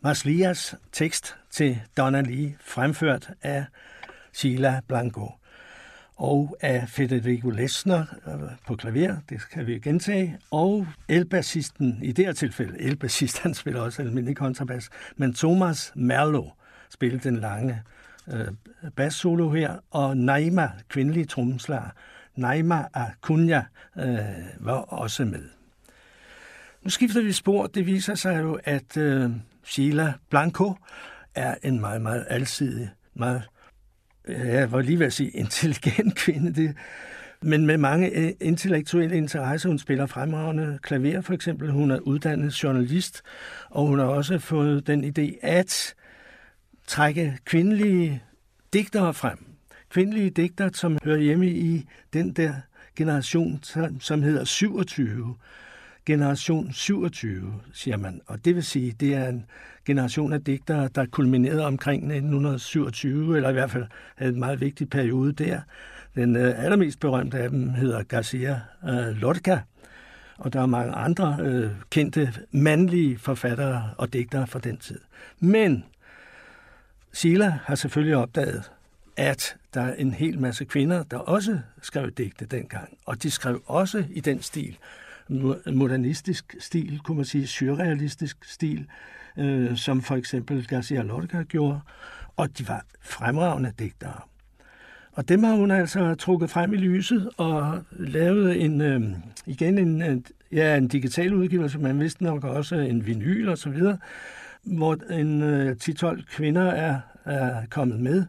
Maslias 0.00 0.74
tekst 0.92 1.36
til 1.50 1.80
Donna 1.96 2.20
Lee, 2.20 2.56
fremført 2.60 3.30
af 3.42 3.64
Sheila 4.32 4.80
Blanco 4.88 5.30
og 6.16 6.56
af 6.60 6.88
Federico 6.88 7.50
Lesner 7.50 8.04
øh, 8.26 8.50
på 8.66 8.76
klaver, 8.76 9.16
det 9.28 9.40
kan 9.50 9.66
vi 9.66 9.78
gentage, 9.78 10.38
og 10.50 10.86
elbassisten, 11.08 11.98
i 12.02 12.12
det 12.12 12.26
her 12.26 12.32
tilfælde, 12.32 12.80
elbassist, 12.80 13.38
han 13.42 13.54
spiller 13.54 13.80
også 13.80 14.02
almindelig 14.02 14.36
kontrabas, 14.36 14.90
men 15.16 15.34
Thomas 15.34 15.92
Merlo, 15.94 16.44
spiller 16.90 17.18
den 17.18 17.36
lange 17.36 17.82
øh, 18.28 18.48
bassolo 18.96 19.50
her, 19.50 19.76
og 19.90 20.16
Naima, 20.16 20.70
kvindelig 20.88 21.28
trommeslager, 21.28 21.90
Naima 22.36 22.84
Acuna, 22.94 23.64
øh, 23.96 24.18
var 24.60 24.74
også 24.74 25.24
med. 25.24 25.63
Nu 26.84 26.90
skifter 26.90 27.22
vi 27.22 27.32
spor. 27.32 27.66
Det 27.66 27.86
viser 27.86 28.14
sig 28.14 28.40
jo, 28.42 28.58
at 28.64 28.96
øh, 28.96 29.30
Sheila 29.64 30.12
Blanco 30.30 30.74
er 31.34 31.54
en 31.62 31.80
meget, 31.80 32.02
meget 32.02 32.26
alsidig, 32.30 32.90
meget, 33.14 33.42
jeg 34.28 34.72
var 34.72 34.80
lige 34.80 34.98
ved 34.98 35.06
at 35.06 35.12
sige 35.12 35.30
intelligent 35.30 36.14
kvinde, 36.24 36.54
det, 36.54 36.76
men 37.42 37.66
med 37.66 37.78
mange 37.78 38.10
øh, 38.10 38.32
intellektuelle 38.40 39.16
interesser. 39.16 39.68
Hun 39.68 39.78
spiller 39.78 40.06
fremragende 40.06 40.78
klaver, 40.82 41.20
for 41.20 41.34
eksempel. 41.34 41.70
Hun 41.70 41.90
er 41.90 41.98
uddannet 41.98 42.62
journalist, 42.62 43.22
og 43.70 43.86
hun 43.86 43.98
har 43.98 44.06
også 44.06 44.38
fået 44.38 44.86
den 44.86 45.04
idé 45.04 45.38
at 45.42 45.94
trække 46.86 47.38
kvindelige 47.44 48.22
digtere 48.72 49.14
frem. 49.14 49.38
Kvindelige 49.90 50.30
digtere, 50.30 50.70
som 50.72 50.98
hører 51.04 51.18
hjemme 51.18 51.46
i 51.46 51.88
den 52.12 52.32
der 52.32 52.54
generation, 52.96 53.60
som 54.00 54.22
hedder 54.22 54.44
27. 54.44 55.36
Generation 56.06 56.72
27, 56.72 57.60
siger 57.72 57.96
man. 57.96 58.20
Og 58.26 58.44
det 58.44 58.54
vil 58.54 58.64
sige, 58.64 58.92
det 59.00 59.14
er 59.14 59.28
en 59.28 59.46
generation 59.84 60.32
af 60.32 60.44
digtere, 60.44 60.88
der 60.94 61.06
kulminerede 61.06 61.66
omkring 61.66 62.02
1927, 62.02 63.36
eller 63.36 63.48
i 63.48 63.52
hvert 63.52 63.70
fald 63.70 63.86
havde 64.16 64.32
en 64.32 64.38
meget 64.38 64.60
vigtig 64.60 64.90
periode 64.90 65.32
der. 65.32 65.60
Den 66.14 66.36
øh, 66.36 66.64
allermest 66.64 67.00
berømte 67.00 67.38
af 67.38 67.50
dem 67.50 67.68
hedder 67.68 68.02
Garcia 68.02 68.60
øh, 68.88 69.16
Lorca, 69.16 69.60
og 70.38 70.52
der 70.52 70.60
er 70.60 70.66
mange 70.66 70.92
andre 70.92 71.36
øh, 71.40 71.70
kendte 71.90 72.32
mandlige 72.50 73.18
forfattere 73.18 73.90
og 73.98 74.12
digtere 74.12 74.46
fra 74.46 74.58
den 74.58 74.76
tid. 74.76 75.00
Men 75.40 75.84
Sila 77.12 77.58
har 77.64 77.74
selvfølgelig 77.74 78.16
opdaget, 78.16 78.70
at 79.16 79.56
der 79.74 79.80
er 79.80 79.94
en 79.94 80.12
hel 80.12 80.40
masse 80.40 80.64
kvinder, 80.64 81.02
der 81.02 81.16
også 81.16 81.58
skrev 81.82 82.10
digte 82.10 82.46
dengang, 82.46 82.98
og 83.06 83.22
de 83.22 83.30
skrev 83.30 83.62
også 83.66 84.04
i 84.10 84.20
den 84.20 84.42
stil, 84.42 84.78
modernistisk 85.72 86.54
stil, 86.58 87.00
kunne 87.04 87.16
man 87.16 87.24
sige, 87.24 87.46
surrealistisk 87.46 88.44
stil, 88.44 88.86
øh, 89.38 89.76
som 89.76 90.02
for 90.02 90.16
eksempel 90.16 90.66
Garcia 90.66 91.02
Lorca 91.02 91.42
gjorde, 91.42 91.80
og 92.36 92.58
de 92.58 92.68
var 92.68 92.84
fremragende 93.00 93.72
digtere. 93.78 94.20
Og 95.12 95.28
dem 95.28 95.42
har 95.42 95.54
hun 95.54 95.70
altså 95.70 96.14
trukket 96.14 96.50
frem 96.50 96.72
i 96.72 96.76
lyset 96.76 97.30
og 97.36 97.82
lavet 97.90 98.64
en, 98.64 98.80
øh, 98.80 99.02
igen 99.46 99.78
en, 99.78 100.02
en, 100.02 100.24
ja, 100.52 100.76
en 100.76 100.88
digital 100.88 101.34
udgivelse, 101.34 101.78
man 101.78 102.00
vidste 102.00 102.24
nok 102.24 102.44
også 102.44 102.76
en 102.76 103.06
vinyl 103.06 103.48
og 103.48 103.58
så 103.58 103.70
videre, 103.70 103.98
hvor 104.62 105.12
en 105.12 105.42
øh, 105.42 105.76
10-12 105.82 106.24
kvinder 106.36 106.70
er, 106.70 107.00
er 107.24 107.66
kommet 107.70 108.00
med. 108.00 108.24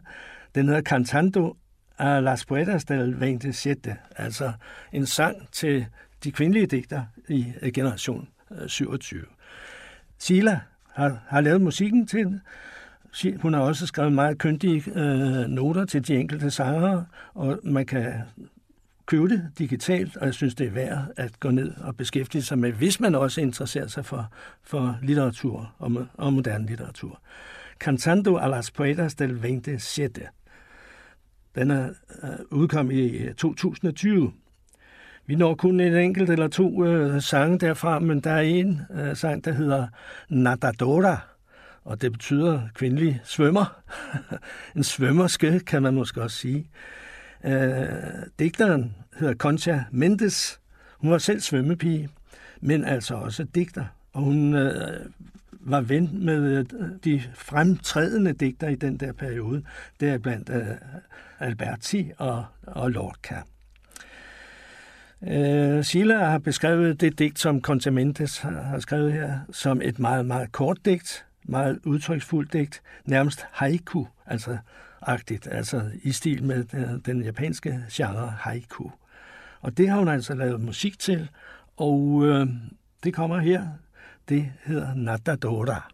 Den 0.54 0.66
hedder 0.66 0.82
Cantando 0.82 1.56
a 1.98 2.20
las 2.20 2.44
Poetas 2.44 2.84
del 2.84 3.16
27, 3.52 3.96
altså 4.16 4.52
en 4.92 5.06
sang 5.06 5.48
til 5.52 5.86
de 6.26 6.32
kvindelige 6.32 6.66
digter 6.66 7.04
i 7.28 7.52
øh, 7.62 7.72
generation 7.72 8.28
øh, 8.50 8.68
27. 8.68 9.24
Sila 10.18 10.60
har, 10.92 11.18
har 11.28 11.40
lavet 11.40 11.60
musikken 11.60 12.06
til 12.06 12.24
den. 12.24 12.40
Hun 13.42 13.54
har 13.54 13.60
også 13.60 13.86
skrevet 13.86 14.12
meget 14.12 14.38
kyndige 14.38 14.82
øh, 14.94 15.48
noter 15.48 15.84
til 15.84 16.08
de 16.08 16.16
enkelte 16.16 16.50
sanger, 16.50 17.04
og 17.34 17.60
man 17.64 17.86
kan 17.86 18.12
købe 19.06 19.28
det 19.28 19.50
digitalt, 19.58 20.16
og 20.16 20.26
jeg 20.26 20.34
synes, 20.34 20.54
det 20.54 20.66
er 20.66 20.70
værd 20.70 21.04
at 21.16 21.40
gå 21.40 21.50
ned 21.50 21.72
og 21.76 21.96
beskæftige 21.96 22.42
sig 22.42 22.58
med, 22.58 22.72
hvis 22.72 23.00
man 23.00 23.14
også 23.14 23.40
interesserer 23.40 23.86
sig 23.86 24.04
for, 24.04 24.32
for 24.62 24.98
litteratur 25.02 25.74
og, 25.78 26.06
og 26.14 26.32
moderne 26.32 26.66
litteratur. 26.66 27.20
Cantando 27.78 28.36
a 28.36 28.48
las 28.48 28.70
poetas 28.70 29.14
del 29.14 29.40
27. 29.78 30.10
Den 31.54 31.70
er 31.70 31.88
øh, 32.22 32.30
udkommet 32.50 32.94
i 32.94 33.16
øh, 33.16 33.34
2020. 33.34 34.32
Vi 35.26 35.34
når 35.34 35.54
kun 35.54 35.80
en 35.80 35.94
enkelt 35.94 36.30
eller 36.30 36.48
to 36.48 36.84
øh, 36.84 37.22
sange 37.22 37.58
derfra, 37.58 37.98
men 37.98 38.20
der 38.20 38.30
er 38.30 38.40
en 38.40 38.80
øh, 38.94 39.16
sang, 39.16 39.44
der 39.44 39.52
hedder 39.52 39.86
Nadadora, 40.28 41.18
og 41.84 42.02
det 42.02 42.12
betyder 42.12 42.60
kvindelig 42.74 43.20
svømmer. 43.24 43.82
en 44.76 44.84
svømmerske, 44.84 45.60
kan 45.60 45.82
man 45.82 45.94
måske 45.94 46.22
også 46.22 46.36
sige. 46.36 46.68
Øh, 47.44 47.86
digteren 48.38 48.94
hedder 49.18 49.34
Concha 49.34 49.80
Mendes. 49.90 50.60
Hun 50.98 51.10
var 51.10 51.18
selv 51.18 51.40
svømmepige, 51.40 52.08
men 52.60 52.84
altså 52.84 53.14
også 53.14 53.44
digter. 53.44 53.84
Og 54.12 54.22
hun 54.22 54.54
øh, 54.54 55.00
var 55.60 55.80
ven 55.80 56.24
med 56.24 56.58
øh, 56.58 56.88
de 57.04 57.22
fremtrædende 57.34 58.32
digter 58.32 58.68
i 58.68 58.74
den 58.74 58.96
der 58.96 59.12
periode, 59.12 59.62
deriblandt 60.00 60.50
øh, 60.50 60.66
Alberti 61.38 62.10
og, 62.18 62.44
og 62.66 62.90
Lorca. 62.90 63.42
Øh, 65.22 65.84
Sheila 65.84 66.24
har 66.24 66.38
beskrevet 66.38 67.00
det 67.00 67.18
digt, 67.18 67.38
som 67.38 67.60
Contamentes 67.60 68.38
har 68.38 68.78
skrevet 68.78 69.12
her, 69.12 69.38
som 69.52 69.82
et 69.82 69.98
meget, 69.98 70.26
meget 70.26 70.52
kort 70.52 70.78
digt, 70.84 71.26
meget 71.44 71.78
udtryksfuldt 71.84 72.52
digt, 72.52 72.82
nærmest 73.04 73.46
haiku, 73.52 74.04
altså 74.26 74.58
agtigt, 75.02 75.48
altså 75.50 75.90
i 76.02 76.12
stil 76.12 76.42
med 76.42 76.64
den, 76.64 77.02
den 77.06 77.22
japanske 77.22 77.84
genre 77.92 78.34
haiku. 78.38 78.90
Og 79.60 79.76
det 79.78 79.88
har 79.88 79.98
hun 79.98 80.08
altså 80.08 80.34
lavet 80.34 80.60
musik 80.60 80.98
til, 80.98 81.28
og 81.76 82.22
øh, 82.24 82.46
det 83.04 83.14
kommer 83.14 83.38
her. 83.38 83.66
Det 84.28 84.52
hedder 84.64 84.94
Natadora. 84.94 85.90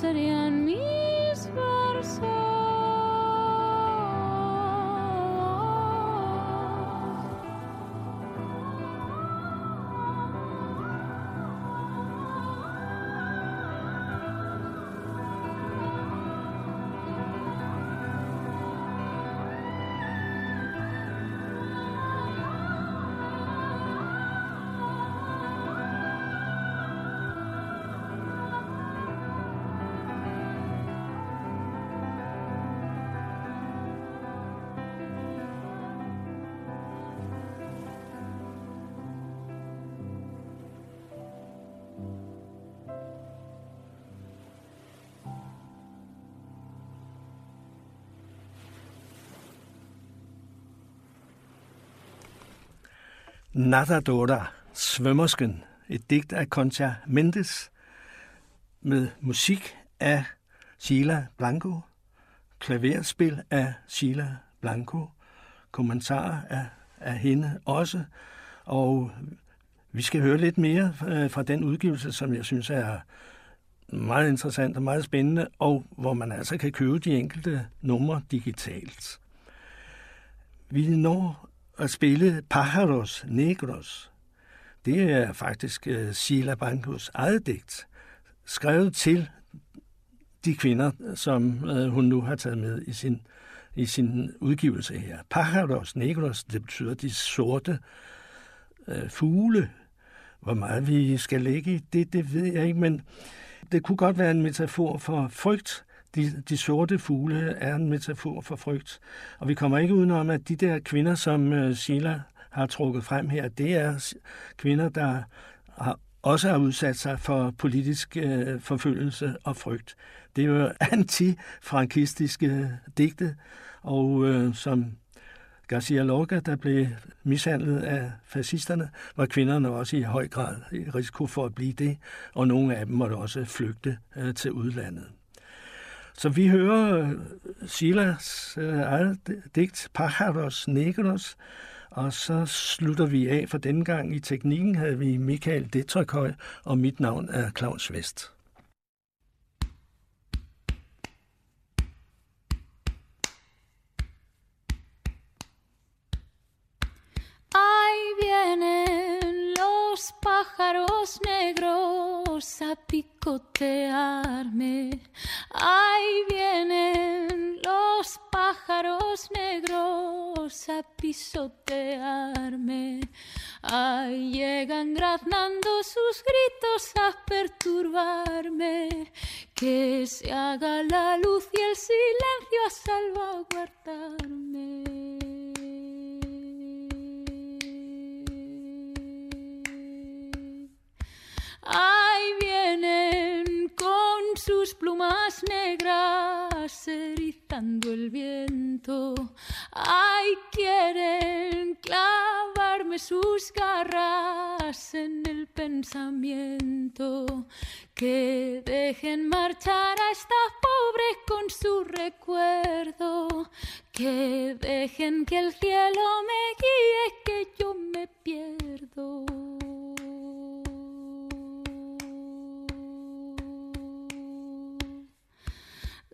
sería 0.00 0.37
Nadadora, 53.58 54.46
Svømmersken, 54.72 55.64
et 55.88 56.10
digt 56.10 56.32
af 56.32 56.46
Concha 56.46 56.90
Mendes 57.06 57.70
med 58.80 59.08
musik 59.20 59.76
af 60.00 60.24
Sheila 60.78 61.26
Blanco, 61.36 61.80
klaverspil 62.58 63.42
af 63.50 63.74
Sheila 63.88 64.36
Blanco, 64.60 65.06
kommentarer 65.70 66.40
af, 66.50 66.66
af 67.00 67.18
hende 67.18 67.60
også, 67.64 68.04
og 68.64 69.10
vi 69.92 70.02
skal 70.02 70.20
høre 70.20 70.38
lidt 70.38 70.58
mere 70.58 70.94
øh, 71.08 71.30
fra 71.30 71.42
den 71.42 71.64
udgivelse, 71.64 72.12
som 72.12 72.34
jeg 72.34 72.44
synes 72.44 72.70
er 72.70 73.00
meget 73.92 74.28
interessant 74.28 74.76
og 74.76 74.82
meget 74.82 75.04
spændende, 75.04 75.48
og 75.58 75.84
hvor 75.90 76.14
man 76.14 76.32
altså 76.32 76.58
kan 76.58 76.72
købe 76.72 76.98
de 76.98 77.16
enkelte 77.16 77.66
numre 77.80 78.22
digitalt. 78.30 79.20
Vi 80.70 80.96
når 80.96 81.47
spille 81.86 82.42
Pájaros 82.54 83.24
Negros. 83.28 84.10
Det 84.84 85.02
er 85.02 85.32
faktisk 85.32 85.88
uh, 85.90 86.12
Sheila 86.12 86.54
Bancos 86.54 87.10
eget 87.14 87.46
digt, 87.46 87.86
skrevet 88.44 88.94
til 88.94 89.28
de 90.44 90.54
kvinder, 90.54 90.90
som 91.14 91.64
uh, 91.64 91.86
hun 91.86 92.04
nu 92.04 92.20
har 92.20 92.36
taget 92.36 92.58
med 92.58 92.82
i 92.86 92.92
sin, 92.92 93.20
i 93.76 93.86
sin 93.86 94.30
udgivelse 94.40 94.98
her. 94.98 95.18
Pájaros 95.34 95.92
Negros, 95.94 96.44
det 96.44 96.62
betyder 96.62 96.94
de 96.94 97.10
sorte 97.10 97.78
uh, 98.86 99.10
fugle. 99.10 99.70
Hvor 100.40 100.54
meget 100.54 100.86
vi 100.86 101.16
skal 101.16 101.42
lægge 101.42 101.74
i 101.74 101.78
det, 101.78 102.12
det 102.12 102.34
ved 102.34 102.44
jeg 102.44 102.66
ikke, 102.66 102.80
men 102.80 103.02
det 103.72 103.82
kunne 103.82 103.96
godt 103.96 104.18
være 104.18 104.30
en 104.30 104.42
metafor 104.42 104.98
for 104.98 105.28
frygt, 105.28 105.84
de, 106.14 106.42
de 106.48 106.56
sorte 106.56 106.98
fugle 106.98 107.50
er 107.50 107.74
en 107.74 107.88
metafor 107.88 108.40
for 108.40 108.56
frygt. 108.56 109.00
Og 109.38 109.48
vi 109.48 109.54
kommer 109.54 109.78
ikke 109.78 109.94
udenom, 109.94 110.30
at 110.30 110.48
de 110.48 110.56
der 110.56 110.78
kvinder, 110.78 111.14
som 111.14 111.52
uh, 111.52 111.72
Sheila 111.72 112.20
har 112.50 112.66
trukket 112.66 113.04
frem 113.04 113.28
her, 113.28 113.48
det 113.48 113.74
er 113.74 114.14
kvinder, 114.56 114.88
der 114.88 115.22
har, 115.78 115.98
også 116.22 116.48
har 116.48 116.58
udsat 116.58 116.96
sig 116.96 117.20
for 117.20 117.54
politisk 117.58 118.16
øh, 118.16 118.60
forfølgelse 118.60 119.36
og 119.44 119.56
frygt. 119.56 119.96
Det 120.36 120.44
er 120.44 120.48
jo 120.48 120.72
antifrankistiske 120.92 122.70
digte, 122.98 123.36
og 123.82 124.24
øh, 124.24 124.54
som 124.54 124.86
Garcia 125.68 126.02
Lorca, 126.02 126.40
der 126.40 126.56
blev 126.56 126.86
mishandlet 127.22 127.80
af 127.80 128.12
fascisterne, 128.24 128.90
var 129.16 129.26
kvinderne 129.26 129.70
også 129.70 129.96
i 129.96 130.02
høj 130.02 130.28
grad 130.28 130.56
i 130.72 130.90
risiko 130.90 131.26
for 131.26 131.44
at 131.44 131.54
blive 131.54 131.72
det, 131.72 131.98
og 132.34 132.48
nogle 132.48 132.76
af 132.76 132.86
dem 132.86 132.94
måtte 132.94 133.14
også 133.14 133.44
flygte 133.44 133.98
øh, 134.16 134.34
til 134.34 134.52
udlandet. 134.52 135.06
Så 136.18 136.28
vi 136.28 136.48
hører 136.48 137.00
øh, 137.00 137.10
Silas 137.66 138.58
øh, 138.60 138.80
eget 138.80 139.18
digt, 139.54 139.88
Pajaros 139.94 140.68
Negros, 140.68 141.36
og 141.90 142.12
så 142.12 142.46
slutter 142.46 143.06
vi 143.06 143.28
af 143.28 143.48
for 143.48 143.58
denne 143.58 143.84
gang. 143.84 144.16
I 144.16 144.20
teknikken 144.20 144.74
havde 144.74 144.98
vi 144.98 145.16
Michael 145.16 145.72
Detrykhøj, 145.72 146.32
og 146.64 146.78
mit 146.78 147.00
navn 147.00 147.28
er 147.28 147.50
Claus 147.50 147.92
Vest. 147.92 148.32
Ahí 157.54 158.02
vienen 158.20 159.54
los 159.58 160.02
pájaros 160.24 161.10
negros 161.30 162.48
a 162.70 162.72
picotearme. 162.88 164.76
Ahí 165.50 166.24
vienen 166.28 167.58
los 167.64 168.20
pájaros 168.30 169.30
negros 169.30 170.68
a 170.68 170.82
pisotearme. 170.96 173.00
Ahí 173.62 174.32
llegan 174.32 174.92
graznando 174.94 175.82
sus 175.82 176.22
gritos 176.22 176.92
a 176.96 177.16
perturbarme. 177.24 179.10
Que 179.54 180.06
se 180.06 180.30
haga 180.32 180.82
la 180.82 181.16
luz 181.16 181.48
y 181.52 181.60
el 181.60 181.76
silencio 181.76 182.66
a 182.66 182.70
salvaguardarme. 182.70 184.98
Sus 194.48 194.74
plumas 194.74 195.44
negras 195.46 196.88
erizando 196.88 197.92
el 197.92 198.08
viento. 198.08 199.14
Ahí 199.72 200.38
quieren 200.50 201.74
clavarme 201.74 202.98
sus 202.98 203.52
garras 203.52 204.94
en 204.94 205.22
el 205.28 205.48
pensamiento. 205.48 207.26
Que 207.94 208.62
dejen 208.64 209.28
marchar 209.28 210.00
a 210.00 210.12
estas 210.12 210.50
pobres 210.66 211.14
con 211.26 211.50
su 211.50 211.84
recuerdo. 211.84 213.50
Que 213.92 214.56
dejen 214.58 215.26
que 215.26 215.40
el 215.40 215.52
cielo 215.52 216.06
me 216.30 216.42
guíe, 216.62 217.22
que 217.26 217.52
yo 217.58 217.74
me 217.74 218.06
pierdo. 218.06 219.26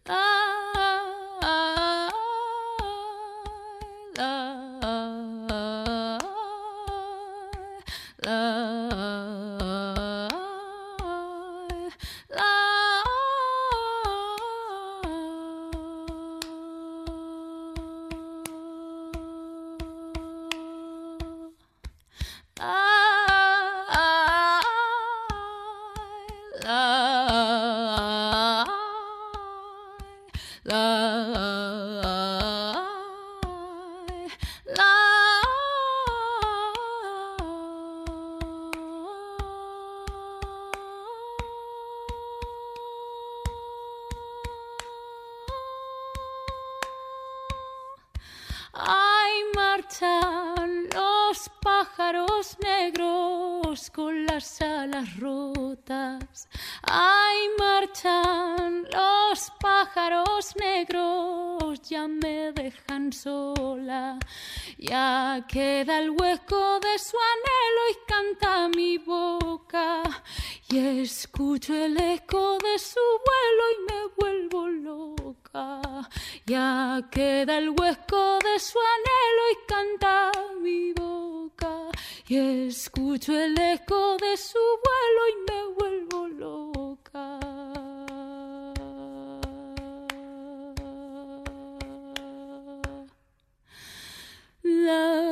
La, 0.07 0.74
Ay, 48.77 49.45
marchan 49.55 50.89
los 50.93 51.49
pájaros 51.63 52.57
negros 52.61 53.89
con 53.91 54.27
las 54.27 54.61
alas 54.61 55.17
rotas. 55.21 56.49
Ay, 56.83 57.51
marchan 57.57 58.85
los 58.91 59.53
pájaros 59.61 60.57
negros, 60.57 61.81
ya 61.83 62.09
me 62.09 62.51
dejan 62.51 63.13
sola. 63.13 64.19
Ya 64.77 65.47
queda 65.49 66.01
el 66.01 66.11
hueco 66.11 66.81
de 66.81 66.99
su 66.99 67.17
anhelo 67.17 67.83
y 67.93 67.97
canta 68.09 68.69
mi 68.77 68.99
boca. 68.99 70.03
Y 70.69 71.03
escucho 71.03 71.73
el 71.77 71.97
eco 71.97 72.59
de 72.59 72.77
su 72.81 72.99
vuelo 73.25 73.65
y 73.71 73.93
me 73.93 74.07
vuelvo 74.19 74.69
loca. 74.69 75.24
Ya 76.47 77.01
queda 77.13 77.59
el 77.59 77.71
hueco 77.71 78.39
de 78.41 78.59
su 78.59 78.79
anhelo 78.95 79.45
y 79.53 79.57
canta 79.69 80.33
mi 80.61 80.93
boca. 80.93 81.91
Y 82.27 82.67
escucho 82.69 83.39
el 83.39 83.57
eco 83.59 84.17
de 84.17 84.37
su 84.37 84.59
vuelo 84.59 85.23
y 85.31 85.35
me 85.49 85.61
vuelvo 85.79 86.29
loca. 86.29 87.39
Érase 94.65 95.24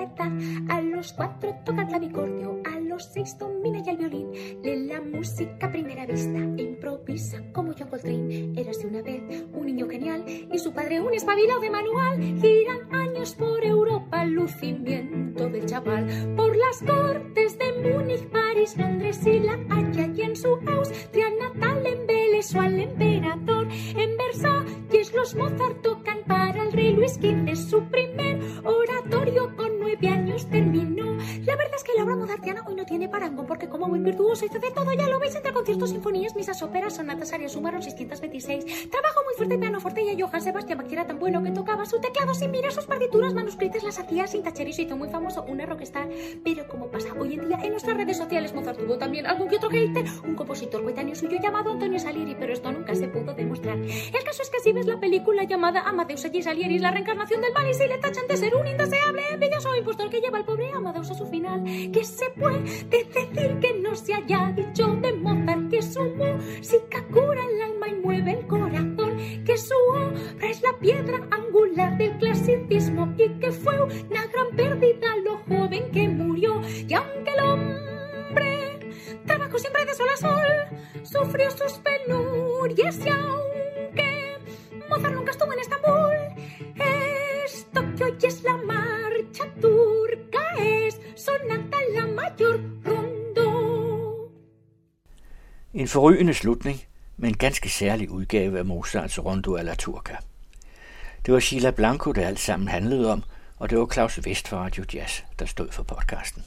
destreza 0.00 0.24
a 0.24 0.26
corta 0.26 0.26
edad. 0.26 0.76
A 0.76 0.80
los 0.80 1.12
cuatro 1.12 1.54
toca 1.64 1.82
el 1.82 1.88
clavicordio, 1.88 2.60
a 2.64 2.80
los 2.80 3.04
seis 3.12 3.36
domina 3.38 3.82
ya 3.82 3.92
el 3.92 3.98
violín. 3.98 4.30
Lee 4.62 4.86
la 4.86 5.00
música 5.00 5.66
a 5.66 5.72
primera 5.72 6.06
vista, 6.06 6.38
improvisa 6.38 7.42
como 7.52 7.72
John 7.78 7.88
Coltrane. 7.88 8.52
Érase 8.56 8.86
una 8.86 9.02
vez 9.02 9.22
un 9.52 9.66
niño 9.66 9.88
genial 9.88 10.24
y 10.26 10.58
su 10.58 10.72
padre 10.72 11.00
un 11.00 11.14
espabilado 11.14 11.60
de 11.60 11.70
manual. 11.70 12.18
Giran 12.18 12.94
años 12.94 13.34
por 13.34 13.64
Europa, 13.64 14.24
lucimiento 14.24 15.48
del 15.48 15.66
chaval. 15.66 16.34
Por 16.36 16.56
las 16.56 16.82
cortes 16.82 17.58
de 17.58 17.90
Múnich, 17.90 18.26
París, 18.28 18.76
Londres 18.76 19.20
y 19.26 19.40
La 19.40 19.58
Haya 19.70 20.06
y 20.14 20.22
en 20.22 20.36
su 20.36 20.48
Austria 20.66 21.26
natal 21.40 21.86
embelesó 21.86 22.60
al 22.60 22.80
emperador. 22.80 23.68
En 23.70 24.16
Versalles 24.16 25.14
los 25.14 25.34
Mozart 25.34 25.82
tocan 25.82 26.18
para 26.26 26.62
el 26.62 26.72
rey 26.72 26.92
Luis 26.92 27.14
XV 27.14 27.54
su 27.56 27.82
primer 27.84 28.05
virtuoso 34.06 34.46
hizo 34.46 34.58
de 34.58 34.70
todo, 34.70 34.92
ya 34.92 35.08
lo 35.08 35.18
veis 35.18 35.34
entre 35.34 35.52
conciertos, 35.52 35.90
sinfonías, 35.90 36.36
misas, 36.36 36.62
óperas, 36.62 36.94
sonatas, 36.94 37.32
arias, 37.32 37.52
sumaron 37.52 37.82
626. 37.82 38.88
Trabajo 38.88 39.20
muy 39.24 39.34
fuerte, 39.36 39.58
pianoforte 39.58 40.02
y 40.02 40.10
a 40.10 40.26
Johann 40.26 40.40
Sebastian 40.40 40.78
Bach 40.78 40.90
era 40.90 41.06
tan 41.06 41.18
bueno 41.18 41.42
que 41.42 41.50
tocaba 41.50 41.84
su 41.84 42.00
teclado 42.00 42.32
sin 42.32 42.52
mirar 42.52 42.72
sus 42.72 42.86
partituras 42.86 43.34
manuscritas, 43.34 43.82
las 43.82 43.98
hacía 43.98 44.26
sin 44.28 44.42
tachar 44.42 44.68
y 44.68 44.72
se 44.72 44.82
hizo 44.82 44.96
muy 44.96 45.08
famoso, 45.08 45.42
una 45.42 45.66
rockstar. 45.66 46.08
Pero 46.44 46.68
como 46.68 46.86
pasa 46.86 47.08
hoy 47.18 47.34
en 47.34 47.48
día 47.48 47.58
en 47.62 47.70
nuestras 47.70 47.96
redes 47.96 48.16
sociales, 48.16 48.54
Mozart 48.54 48.78
tuvo 48.78 48.96
también 48.96 49.26
algún 49.26 49.48
que 49.48 49.56
otro 49.56 49.70
hater, 49.70 50.06
un 50.24 50.36
compositor 50.36 50.82
coetáneo 50.84 51.16
suyo 51.16 51.38
llamado 51.42 51.72
Antonio 51.72 51.98
Salieri, 51.98 52.36
pero 52.38 52.52
esto 52.52 52.70
nunca 52.70 52.94
se 52.94 53.08
pudo 53.08 53.34
demostrar. 53.34 53.78
El 53.78 54.24
caso 54.24 54.42
es 54.42 54.50
que 54.50 54.60
si 54.60 54.72
ves 54.72 54.86
la 54.86 55.00
película 55.00 55.42
llamada 55.44 55.80
Amadeus 55.80 56.24
allí 56.24 56.42
Salieri, 56.42 56.78
la 56.78 56.92
reencarnación 56.92 57.40
del 57.40 57.52
mal 57.52 57.68
y 57.68 57.74
si 57.74 57.86
le 57.88 57.98
tachan 57.98 58.28
de 58.28 58.36
ser 58.36 58.54
un 58.54 58.66
indeseable, 58.68 59.22
envidioso 59.32 59.74
impostor 59.74 60.10
que 60.10 60.20
lleva 60.20 60.38
al 60.38 60.44
pobre 60.44 60.70
Amadeus 60.72 61.10
a 61.10 61.14
su 61.14 61.26
final, 61.26 61.64
que 61.64 62.04
se 62.04 62.30
puede 62.30 62.60
decir 62.60 63.58
que 63.60 63.74
no 63.82 63.95
se 63.96 64.14
haya 64.14 64.52
dicho 64.54 64.86
de 64.96 65.12
Mozart 65.14 65.70
que 65.70 65.80
su 65.80 66.02
música 66.02 67.02
cura 67.10 67.40
el 67.42 67.62
alma 67.62 67.88
y 67.88 67.94
mueve 67.94 68.32
el 68.32 68.46
corazón, 68.46 69.16
que 69.44 69.56
su 69.56 69.74
obra 69.94 70.48
es 70.48 70.60
la 70.62 70.72
piedra 70.78 71.20
angular 71.30 71.96
del 71.96 72.16
clasicismo 72.18 73.14
y 73.16 73.28
que 73.40 73.52
fue 73.52 73.82
una 73.82 74.26
gran 74.26 74.54
pérdida 74.54 75.16
lo 75.24 75.38
joven 75.38 75.90
que 75.92 76.08
murió. 76.08 76.60
Y 76.86 76.92
aunque 76.92 77.30
el 77.30 77.40
hombre 77.40 78.78
trabajó 79.24 79.58
siempre 79.58 79.84
de 79.86 79.94
sol 79.94 80.08
a 80.12 80.16
sol, 80.16 81.02
sufrió 81.02 81.50
sus 81.50 81.72
penurias 81.78 82.98
y 83.04 83.08
aunque 83.08 84.38
Mozart 84.90 85.14
nunca 85.14 85.30
estuvo 85.30 85.52
en 85.52 85.58
Estambul, 85.60 86.14
esto 87.44 87.80
que 87.96 88.04
hoy 88.04 88.16
es 88.22 88.42
la 88.42 88.56
marcha 88.58 89.44
turca 89.60 90.40
es 90.58 91.00
sonata 91.14 91.78
la 91.94 92.06
mayor. 92.06 92.60
En 95.76 95.88
forrygende 95.88 96.34
slutning 96.34 96.80
men 97.16 97.30
en 97.30 97.36
ganske 97.36 97.68
særlig 97.68 98.10
udgave 98.10 98.58
af 98.58 98.64
Mozarts 98.64 99.24
Rondo 99.24 99.56
alla 99.56 99.74
Turca. 99.74 100.16
Det 101.26 101.34
var 101.34 101.40
Sheila 101.40 101.70
Blanco, 101.70 102.12
det 102.12 102.22
alt 102.22 102.40
sammen 102.40 102.68
handlede 102.68 103.12
om, 103.12 103.24
og 103.56 103.70
det 103.70 103.78
var 103.78 103.86
Claus 103.92 104.24
Vest 104.24 104.48
fra 104.48 104.64
Radio 104.64 104.84
Jazz, 104.94 105.22
der 105.38 105.46
stod 105.46 105.68
for 105.70 105.82
podcasten. 105.82 106.44